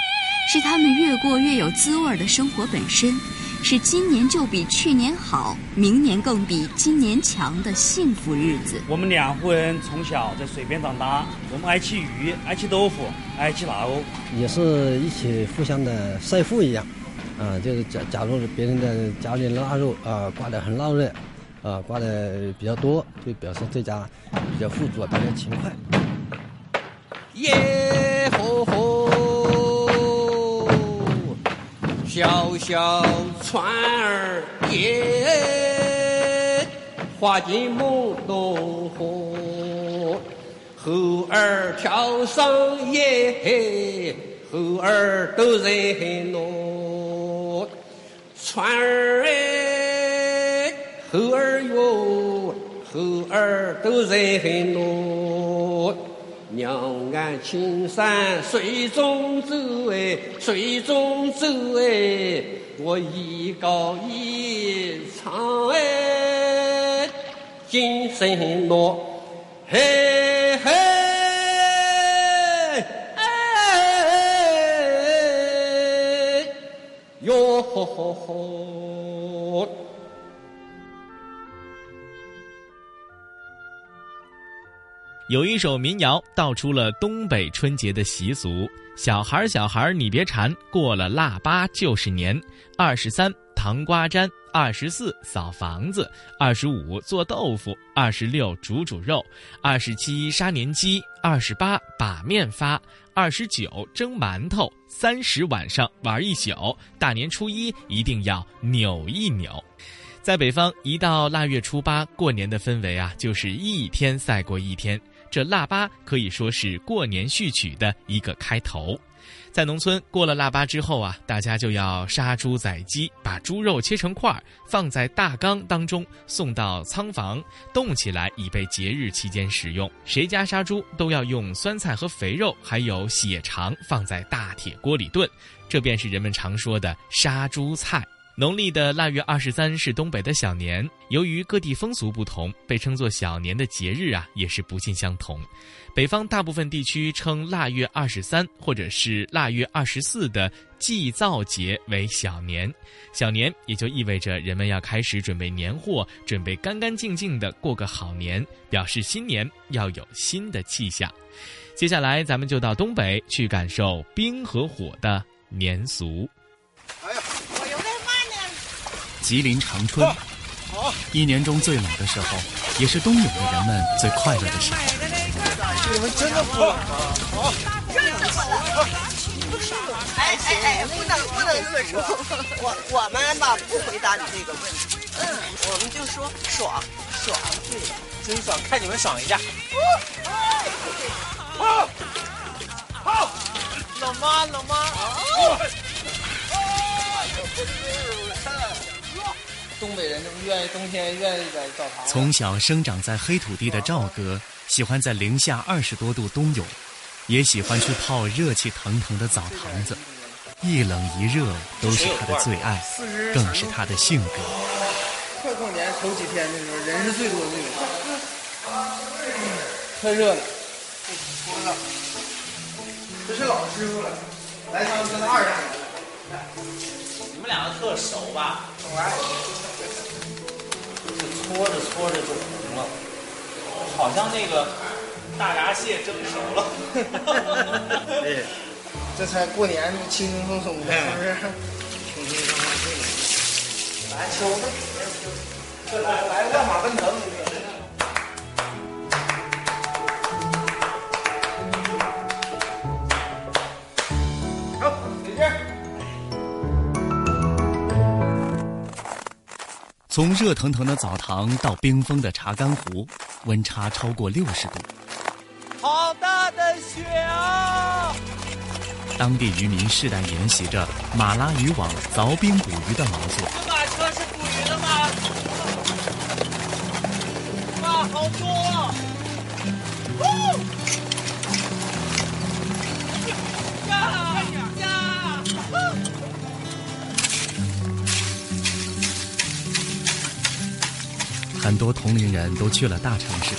[0.48, 3.14] 是他们越过越有滋味的生活本身，
[3.62, 8.82] 是今年就比去年好，明年更比今年强的幸福日子。
[8.88, 13.04] 我们两户人从小在水边长大，我们爱吃鱼，爱吃豆腐，
[13.38, 14.02] 爱吃腊肉，
[14.40, 16.88] 也是一起互相的晒富一样。
[17.38, 21.12] 啊，就是假假如别人的家里腊肉啊挂的很闹热，
[21.62, 25.72] 啊挂的比较多，就表示这家比较富足，比较勤快。
[27.34, 28.07] 耶
[32.18, 33.06] 小小
[33.44, 34.42] 船儿
[34.72, 36.66] 耶，
[37.20, 40.20] 划进梦东河，
[40.76, 44.16] 猴儿跳上耶，
[44.52, 47.70] 猴儿都人多，
[48.44, 50.74] 船儿哎，
[51.12, 52.56] 猴儿哟，
[52.92, 55.27] 猴儿都人多。
[56.58, 59.54] 两岸青山水中走
[59.92, 61.46] 哎，水中走
[61.78, 62.44] 哎，
[62.80, 67.08] 我一高一长哎，
[67.70, 69.22] 精神多，
[69.68, 70.72] 嘿嘿，
[85.30, 88.66] 有一首民谣道出了东北春节的习俗：
[88.96, 92.40] 小孩儿小孩儿你别馋，过了腊八就是年。
[92.78, 96.10] 二十三糖瓜粘，二十四扫房子，
[96.40, 99.22] 二十五做豆腐，二十六煮煮肉，
[99.62, 102.82] 二十七杀年鸡，二十八把面发，
[103.14, 109.62] 二十九蒸馒头，三十晚上玩一宿，大年初一一定要扭一扭。
[110.22, 114.98] 在北方，一到腊月初八，过年的氛围啊，就是一天赛过一天。
[115.30, 119.00] 这腊八可以说是过年序曲的一个开头。
[119.52, 129.90] 在农村，过了腊八之后啊，大家就要杀猪宰鸡，把猪肉切成块儿，放在大缸当中，送到仓房冻起来，以备节日期间使用。
[130.06, 135.28] 谁家杀猪都要用酸菜和肥肉，还有血肠放在大铁锅里炖，
[135.68, 138.06] 这便是人们常说的杀猪菜。
[138.40, 145.42] 农历的腊月二十三是东北的小年，由于各地风俗不同，被称作小年的节日啊也是不尽相同。
[145.96, 152.72] 北方大部分地区称腊月二十三或者是腊月二十四的祭灶节为小年，
[153.12, 161.12] 小年也就意味着人们要开始准备年货，准备干干净净的过个好年，表示新年要有新的气象。
[161.74, 166.30] 接下来咱们就到东北去感受冰和火的年俗。
[167.04, 167.20] 哎呀
[169.28, 170.10] 吉林长春，
[171.12, 172.38] 一年中最冷的时候，
[172.80, 174.80] 也是冬泳的人们最快乐的时候。
[175.92, 176.86] 你们真的不冷吗？
[177.36, 177.52] 啊，
[177.94, 178.88] 真的不冷。
[180.16, 182.00] 哎哎哎，不能不能这么说。
[182.62, 184.98] 我我们吧不回答你这个问题。
[185.20, 185.28] 嗯，
[185.70, 186.82] 我们就说爽
[187.26, 187.38] 爽，
[187.70, 187.82] 对，
[188.26, 189.38] 真爽，看你们爽一下。
[191.58, 191.90] 好，
[192.94, 193.30] 好，
[194.00, 194.46] 冷吗？
[194.46, 194.74] 冷吗？
[199.80, 202.08] 东北人这不愿意冬天愿意在澡堂。
[202.08, 206.66] 从小生长在黑土地的赵哥，喜欢在零下二十多度冬泳，
[207.28, 209.98] 也喜欢去泡热气腾腾的澡堂子，
[210.62, 211.46] 一冷一热
[211.82, 212.84] 都是他的最爱，
[213.34, 214.32] 更是他的性格。
[215.42, 217.70] 快过年头几天的时候，人是最多的那个。
[220.02, 220.42] 太热了。
[223.28, 224.10] 这是老师傅了，
[224.74, 226.38] 来他们跟他二十年了。
[226.66, 227.07] 你
[227.48, 228.66] 们两个特熟吧？
[228.98, 229.12] 来。
[231.48, 232.84] 搓着搓着就红了，
[233.96, 234.68] 好像那个
[235.40, 236.66] 大闸蟹蒸熟了。
[238.22, 238.44] 对，
[239.18, 241.34] 这才过年轻轻松松的，是不是？
[242.04, 242.52] 轻轻松
[242.84, 242.92] 松
[244.12, 244.16] 的。
[244.18, 244.68] 来，抽吧，
[245.90, 247.08] 这来来个万马奔腾。
[260.18, 263.08] 从热腾腾的澡堂到冰封的查干湖，
[263.46, 264.80] 温差超过六十度。
[265.80, 268.16] 好大的雪啊！
[269.16, 273.77] 当地渔民世代沿袭着马拉渔网凿冰捕鱼的劳作。
[291.68, 293.54] 很多同龄人都去了大城市，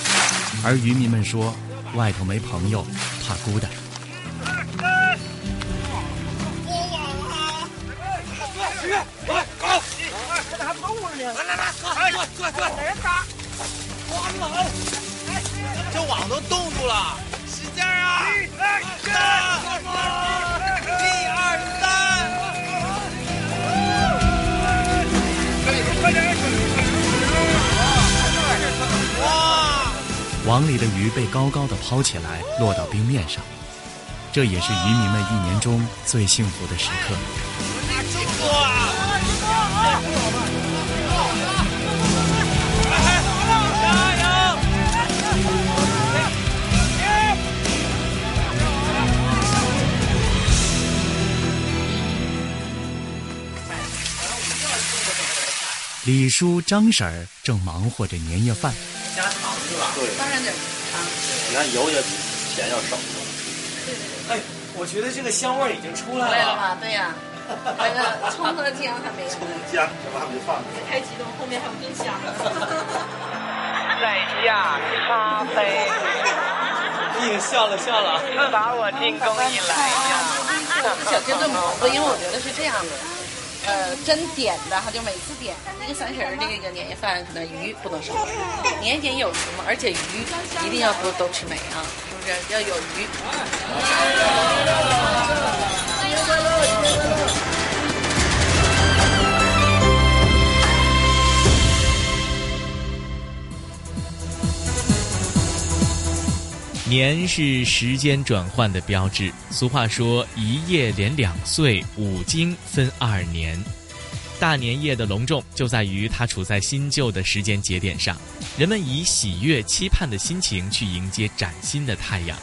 [0.65, 1.53] 而渔民们说，
[1.93, 2.83] 外头没朋友，
[3.23, 3.69] 怕孤单。
[6.65, 7.69] 拖网啊
[11.21, 13.07] 来来来，来，过过过，来人打！
[14.09, 14.65] 哇，你好！
[15.93, 18.25] 这网都冻住了，使劲啊！
[18.33, 20.28] 一、二、
[30.59, 33.41] 网里的鱼被高高的抛起来，落到冰面上，
[34.33, 37.15] 这也是渔民们一年中最幸福的时刻。
[56.03, 58.73] 李叔、张婶儿正忙活着年夜饭，
[59.69, 59.93] 是吧？
[59.93, 60.49] 对，当然得
[60.91, 60.99] 糖。
[61.49, 62.09] 你看油也比
[62.55, 62.97] 钱要少。
[64.29, 64.39] 哎，
[64.75, 66.55] 我觉得这个香味已经出来了。
[66.55, 66.77] 吧？
[66.81, 67.13] 对呀。
[67.49, 69.29] 那个葱和姜还没有。
[69.29, 69.41] 葱
[69.73, 70.61] 姜什么还没放？
[70.85, 72.13] 太激动，后面还有冰箱。
[73.99, 75.89] 在家咖啡。
[77.19, 78.21] 你笑了笑了。
[78.21, 80.29] 自打我进公益来呀。
[81.09, 82.91] 小跟着蘑菇，因为我觉得是这样的。
[83.69, 88.13] 呃，真点的，哈就每次点那个三婶儿那个年夜饭，可能鱼不能少，
[88.81, 89.95] 年年有余嘛，而且鱼
[90.65, 92.33] 一定要都都吃美啊，是不是？
[92.51, 93.05] 要有鱼。
[106.89, 109.31] 年是时间转换的标志。
[109.51, 113.63] 俗话说：“一夜连两岁，五更分二年。”
[114.39, 118.17] 大年夜的隆重就在于它处在新旧的时间节点上，
[118.57, 122.35] 人们以喜悦期盼的心情去迎接崭新的太阳。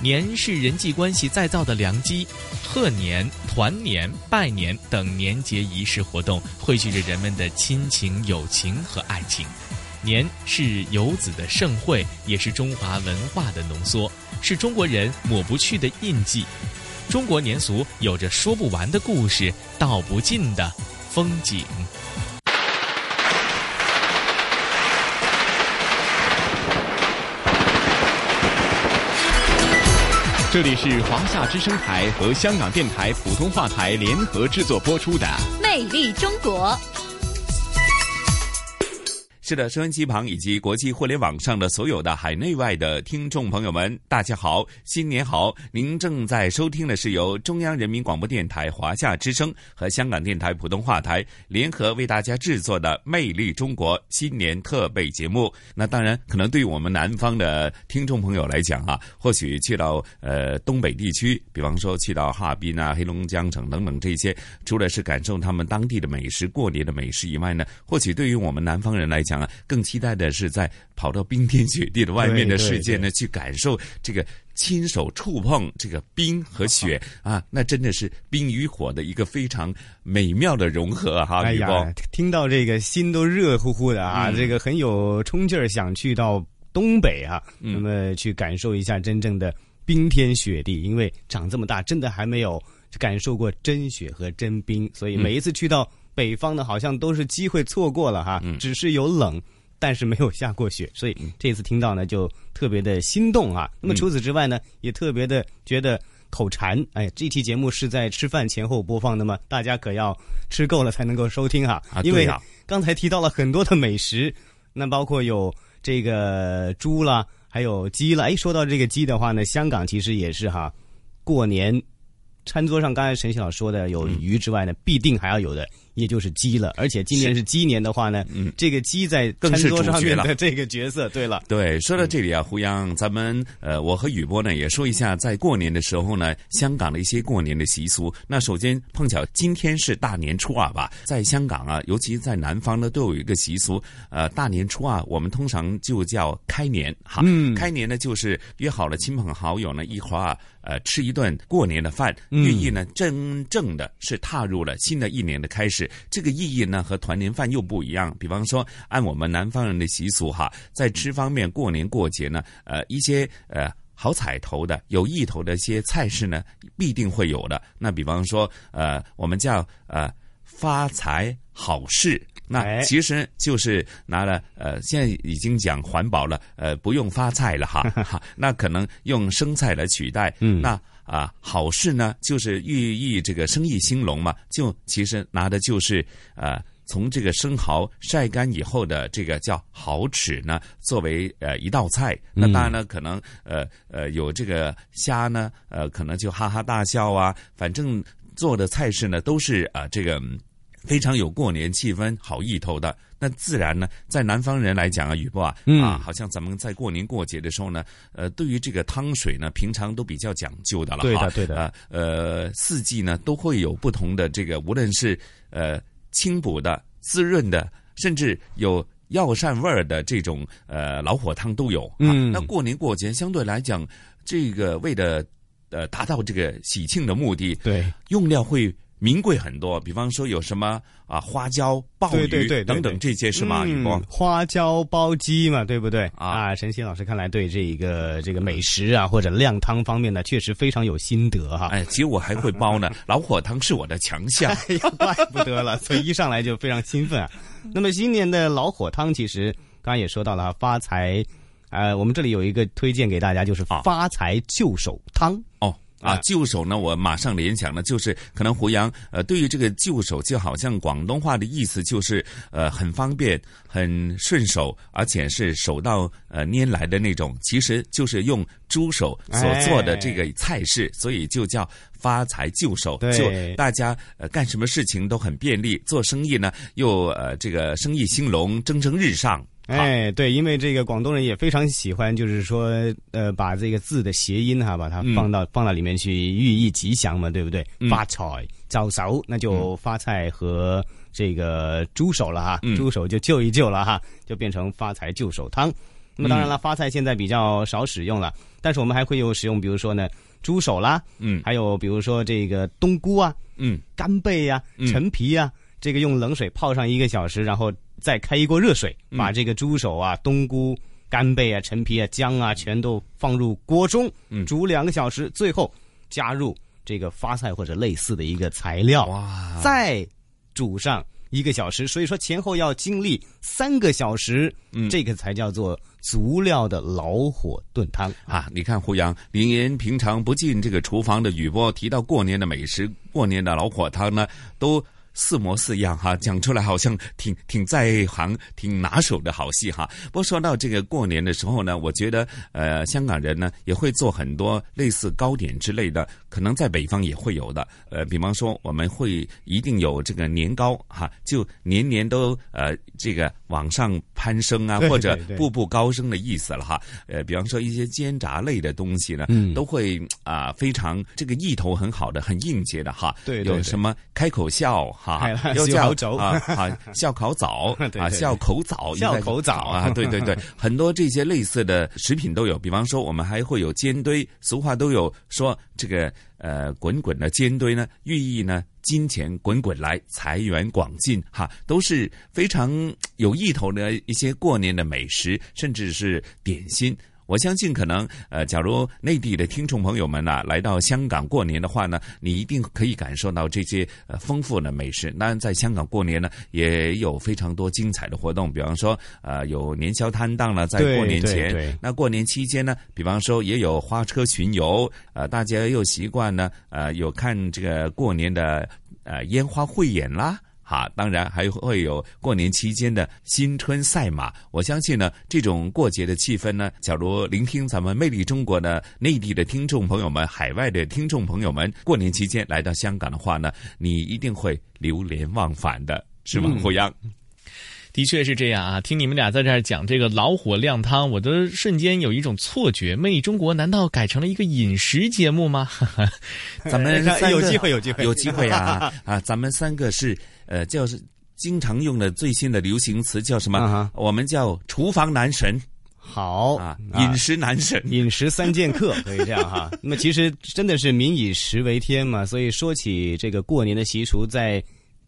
[0.00, 2.26] 年是人际关系再造的良机，
[2.64, 9.46] 贺年、团年、拜年等年节仪式活动汇聚着人们的亲情、友情和爱情。
[10.02, 16.44] 年是游子的盛会，也是中华文化的浓缩，是中国人抹不去的印记。
[17.08, 20.72] 中国年俗有着说不完的故事，道不尽的
[21.10, 21.64] 风景。
[30.52, 35.26] 这里是华夏之声台和香港电台普通话台联合制作播出的
[35.62, 36.78] 《魅力中国》。
[39.52, 45.54] 是的，收音机旁以及国际互联网上的所有的海内外的听众朋友们，大家好，新年好！
[45.70, 55.52] 您正在收听的是由中央人民广播电台华夏之声和香港电台普通话台联合为大家制作的《魅力中国》新年特备节目。
[55.74, 64.34] 那当然，可能对于我们南方的听众朋友来讲啊，或许去到呃东北地区，比方说去到哈尔滨啊、黑龙江省等等这些，
[64.64, 74.24] 除了是感受他们当地的美食、过年的美食以外呢，或许对于我们南方人来讲，更期待的是在跑到冰天雪地的外面的世界呢，去感受这个
[74.54, 81.42] 亲手触碰这个冰和雪啊，那真的是冰与火的一个非常美妙的融合哈。
[81.42, 81.68] 哎呀，
[82.12, 90.82] 听到这个心都热乎乎的啊，这个很有冲劲儿，想去到东北啊，那么去感受一下真正的冰天雪地。
[90.82, 92.62] 因为长这么大，真的还没有
[92.98, 95.90] 感受过真雪和真冰，所以每一次去到。
[96.14, 99.40] 北方呢，好像都是机会错过了哈，只是有冷，
[99.78, 103.70] 但是没有下过雪，所以这次听到呢就特别的心动啊。
[103.80, 106.00] 那么除此之外呢，也特别的觉得
[106.30, 106.84] 口馋。
[106.92, 109.38] 哎，这期节目是在吃饭前后播放的吗？
[109.48, 110.16] 大家可要
[110.50, 111.82] 吃够了才能够收听哈。
[112.04, 112.28] 因为
[112.66, 114.34] 刚才提到了很多的美食，
[114.72, 115.52] 那包括有
[115.82, 118.24] 这个猪啦，还有鸡啦。
[118.26, 120.72] 哎，说到这个鸡的话呢，香港其实也是哈，
[121.24, 121.82] 过年
[122.46, 125.68] 餐桌上刚才陈晓说的有鱼之外呢，必定还要有的。
[125.94, 130.34] 也就是鸡了，而且今年是鸡年的话呢，嗯，这个鸡在餐桌上面的。
[130.34, 138.10] 这个角色，对了，对，说到这里啊，胡杨，咱们呃，我和雨波呢也说一下，在过年的时候呢，香港的一些过年的习俗。
[138.26, 143.78] 那首先碰巧今天是大年初二吧，在香港啊，尤其在南方呢，都有一个习俗，
[144.08, 155.90] 呃，大年初二我们通常就叫开年哈，嗯，开年呢就是约好了亲朋好友呢一块儿呃吃一顿过年的饭，寓意呢真正的是踏入了新的一年的开始。
[156.10, 158.14] 这个意义呢和团年饭又不一样。
[158.18, 166.42] 比方说，按我们南方人的习俗哈，在吃方面，过年过节呢，呃，一些呃好彩头的、有意头的一些菜式呢，
[166.76, 167.60] 必定会有的。
[167.78, 170.12] 那比方说，呃，我们叫呃
[170.62, 172.24] 发财好事。
[172.46, 180.32] 那其实就是拿了呃，现在已经讲环保了，呃，不用发菜了哈， 哈，那可能用生菜来取代。
[180.38, 186.04] 嗯，那啊，好事呢，就是寓意这个生意兴隆嘛，就其实拿的就是
[186.36, 192.16] 呃，从这个生蚝晒干以后的这个叫蚝豉呢，作为呃一道菜。
[192.34, 198.04] 那当然呢，可能呃呃有这个虾呢，呃，可能就哈哈大笑啊，反正
[198.36, 200.22] 做的菜式呢都是啊这个。
[200.84, 215.18] 非常有过年气氛、好意头的，那自然呢，在南方人来讲啊，雨波啊，啊，好像咱们在过年过节的时候呢，呃，对于这个汤水呢，平常都比较讲究的了，对的，对的，呃，四季呢都会有不同的这个，无论是
[215.50, 215.80] 呃
[216.10, 221.90] 清补的、滋润的，甚至有药膳味儿的这种呃老火汤都有。
[222.00, 223.86] 嗯，那过年过节相对来讲，
[224.24, 225.24] 这个为了
[225.70, 228.74] 呃达到这个喜庆的目的，对，用料会。
[229.02, 233.64] 名贵很多，比方说有什么啊花椒、鲍鱼等等这些是吗？
[233.66, 236.54] 嗯花椒煲鸡嘛，对不对啊？
[236.54, 241.66] 陈曦老师看来对这个这个美食啊或者靓汤方面呢，确实非常有心得哈。
[241.72, 244.54] 哎，其实我还会煲呢， 老火汤是我的强项，
[244.96, 247.28] 怪不得了，所以一上来就非常兴奋啊。
[247.74, 249.50] 那么新年的老火汤，其实
[249.82, 251.24] 刚刚也说到了发财，
[251.70, 255.74] 呃，我们这里有一个推荐给大家，就是发财救手汤哦。
[256.02, 256.76] 啊，旧手呢？
[256.76, 267.36] 我马上联想呢就是可能胡杨呃，对于这个旧手，就好像广东话的意思就是呃很方便、很顺手，而且是手到呃拈来的那种。
[267.40, 272.98] 其实就是用猪手所做的这个菜式，所以就叫发财旧手。
[273.12, 279.46] 就大家呃干什么事情都很便利，做生意呢又呃这个生意兴隆、蒸蒸日上。
[279.78, 282.70] 哎，对，因为这个广东人也非常喜欢，就是说，
[283.12, 287.64] 呃，把这个字的谐音哈，把它放到放到里面去，寓意吉祥嘛，对不对？
[287.88, 295.72] 发财，早熟，那就发菜和这个猪手了哈，猪手就救一救了哈，就变成发财救手汤。
[296.16, 300.08] 那么当然了，发菜现在比较少使用了，但是我们还会有使用，比如说呢，
[300.42, 305.50] 猪手啦，嗯，还有比如说这个冬菇啊，嗯，干贝呀，陈皮呀，
[305.80, 307.72] 这个用冷水泡上一个小时，然后。
[308.02, 310.76] 再开一锅热水，把这个猪手啊、冬菇、
[311.08, 314.10] 干贝啊、陈皮啊、姜啊，全都放入锅中，
[314.44, 315.72] 煮两个小时，最后
[316.10, 319.08] 加入这个发菜或者类似的一个材料，
[319.62, 320.04] 再
[320.52, 321.86] 煮上一个小时。
[321.86, 324.52] 所以说前后要经历三个小时，
[324.90, 328.50] 这个才叫做足料的老火炖汤啊！
[328.52, 334.26] 你看胡杨，您平常不进这个厨房的雨波，提到过年的美食、过年的老火汤呢，
[334.58, 334.84] 都。
[335.14, 339.88] 似模似样哈，讲出来好像挺挺在行、挺拿手的好戏哈。
[340.06, 347.66] 不过说到这个过年的时候呢，我觉得呃，香港人呢也会做很多类似糕点之类的，可能在北方也会有的。
[347.90, 356.80] 呃，比方说我们会一定有这个年糕哈，就年年都呃这个往上攀升啊，或者步步高升的意思了哈。
[357.06, 363.14] 呃，比方说一些煎炸类的东西呢，都会啊非常这个意头很好的、很应节的哈。
[363.24, 364.90] 对，有什么开口笑。
[364.92, 372.58] 哈， 又叫啊，好笑口枣啊，笑口枣， 笑口枣啊，对对对， 很多这些类似的食品都有。
[372.58, 376.12] 比方说，我们还会有煎堆，俗话都有说这个
[376.42, 382.68] 呃，滚滚的煎堆呢，寓意呢金钱滚滚来，财源广进，哈，都是非常
[383.16, 386.96] 有意头的一些过年的美食，甚至是点心。
[387.32, 395.10] 我相信，可能呃，假如内地的听众朋友们呢来到香港过年的话呢，你一定可以感受到这些呃丰富的美食。
[395.12, 401.74] 当然，在香港过年呢，也有非常多精彩的活动，比方说呃有年宵摊档了，在过年前。
[401.80, 408.68] 那过年期间呢，比方说也有花车巡游，呃，大家又习惯呢，呃，有看这个过年的
[409.04, 410.38] 呃烟花汇演啦。
[410.72, 414.32] 啊，当然还会有过年期间的新春赛马。
[414.50, 426.50] 我相信呢，这种过节的气氛呢，假如聆听咱们《魅力中国》的内地的听众朋友们、海外的听众朋友们，过年期间来到香港的话呢，你一定会流连忘返的，是吗？
[426.62, 426.90] 胡杨，
[427.92, 428.80] 的确是这样啊！
[428.80, 435.68] 听你们俩在这儿讲这个老火靓汤，我都瞬间有一种错觉，《魅力中国》难道改成了一个饮食节目吗？
[436.70, 438.92] 咱们有机会，有机会， 有机会啊！
[439.04, 440.16] 啊，咱们三个是。
[440.46, 441.00] 呃，就是
[441.34, 443.90] 经常用的最新的流行词叫什么？
[443.94, 445.58] 我们叫厨房男神，
[445.96, 449.70] 好啊，饮食男神，饮食三剑客 可以这样哈。
[449.80, 454.62] 那么其实真的是民以食为天嘛，所以说起这个过年的习俗，在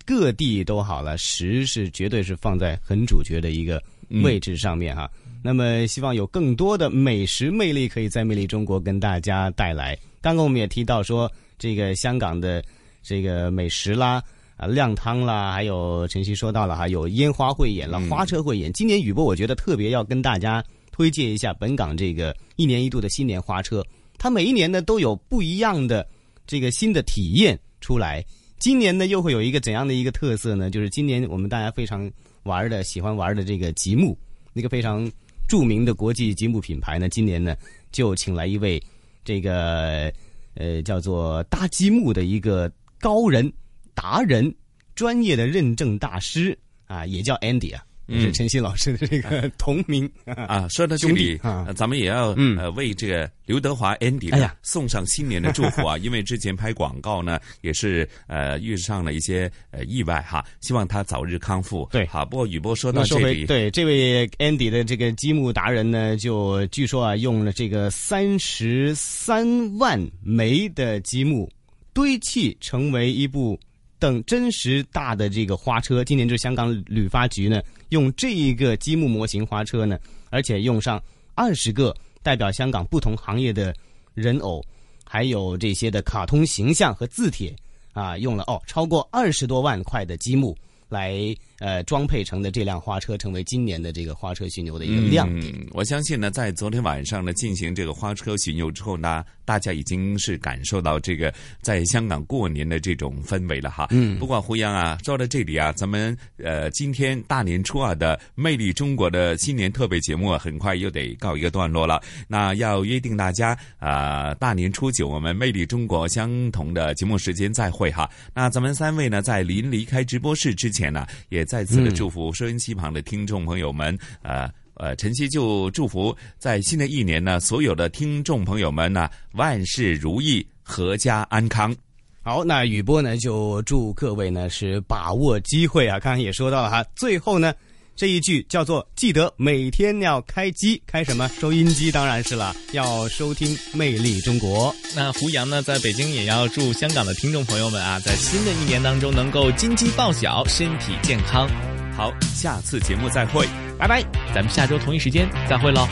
[0.05, 3.82] 各地都好了，食是绝对是放在很主角的一个
[4.22, 5.11] 位置上面哈。
[5.42, 9.98] 那么希望有更多的美食魅力可以在魅力中国跟大家带来。
[10.20, 12.62] 刚刚我们也提到说，这个香港的
[13.02, 14.22] 这个美食啦。
[14.57, 18.72] 啊靓汤啦，还有晨曦说到了哈，有烟花汇演了，花车汇演。
[18.72, 23.84] 今年雨波我觉得特别要跟大家推荐一下本港这个一年一度的新年花车，
[24.16, 26.07] 它每一年呢都有不一样的
[26.46, 28.24] 这个新的体验出来。
[28.64, 30.70] 今年呢又会有一个怎样的一个特色呢？
[30.70, 32.10] 就是今年我们大家非常
[32.44, 34.16] 玩的、喜欢玩的这个积木，
[34.54, 35.06] 那个非常
[35.46, 37.54] 著名的国际积木品牌呢，今年呢
[37.92, 38.82] 就请来一位
[39.22, 40.10] 这个
[40.54, 43.52] 呃叫做搭积木的一个高人
[43.94, 44.50] 达人、
[44.94, 47.84] 专业的认证大师啊，也叫 Andy 啊。
[48.07, 50.66] 也是陈曦老师的这个同名 啊。
[50.68, 51.40] 说到这里，
[51.74, 52.28] 咱们也要
[52.59, 55.96] 呃为这个刘德华 Andy 哎呀送上新年的祝福啊！
[56.05, 61.88] 因为之前拍广告呢，也是呃遇上了一些呃意外哈，希望他早日康复。
[61.92, 62.24] 对，好。
[62.24, 71.50] 不过雨波说到这里，对这位 Andy 的这个积木达人呢，就据说啊，用了这个三十三万枚的积木
[71.92, 73.59] 堆砌成为一部
[73.98, 76.02] 等真实大的这个花车。
[76.02, 77.62] 今年就是香港旅发局呢，
[77.95, 79.97] 用这一个积木模型花车呢，
[80.28, 81.01] 而且用上
[81.36, 83.72] 二十个代表香港不同行业的
[84.14, 84.61] 人偶，
[85.05, 87.55] 还有这些的卡通形象和字帖
[87.92, 90.57] 啊，用了哦超过二十多万块的积木。
[90.88, 91.34] 来
[91.64, 95.50] 呃装配成的这辆花车，成为今年的这个花车巡游的一个亮点。
[95.56, 95.66] 嗯。
[95.72, 103.86] 我相信呢，在昨天晚上呢进行这个花车巡游之后呢，大家已经是感受到这个在香港过年的这种氛围了哈。
[103.92, 104.18] 嗯。
[104.18, 112.02] 不过胡杨啊，说到这里啊，咱们呃今天大年初二的《魅力中国》的新年特别节目很快又得告一个段落了。
[112.28, 118.10] 那要约定大家啊，大年初九我们《魅力中国》相同的节目时间再会哈。
[118.34, 131.72] 那咱们三位呢，在临离开直播室之前呢，也再次的祝福收音机旁的听众朋友们，呃呃，晨曦就祝福在新的一年呢，所有的听众朋友们呢，万事如意，阖家安康。
[132.22, 136.00] 好，那雨波呢就祝各位呢是把握机会啊！
[136.00, 137.55] 刚刚也说到了哈，最后呢
[137.97, 141.30] 这一句叫做记得每天要开机，开什么？
[141.40, 144.72] 收音机当然是了，要收听《魅力中国》。
[144.97, 151.49] 那胡杨呢，在北京也要祝香港的听众朋友们啊，在新的一年当中能够金鸡报晓，身体健康。
[151.97, 153.47] 好，下次节目再会，
[153.78, 154.03] 拜拜，
[154.34, 155.80] 咱们下周同一时间再会喽。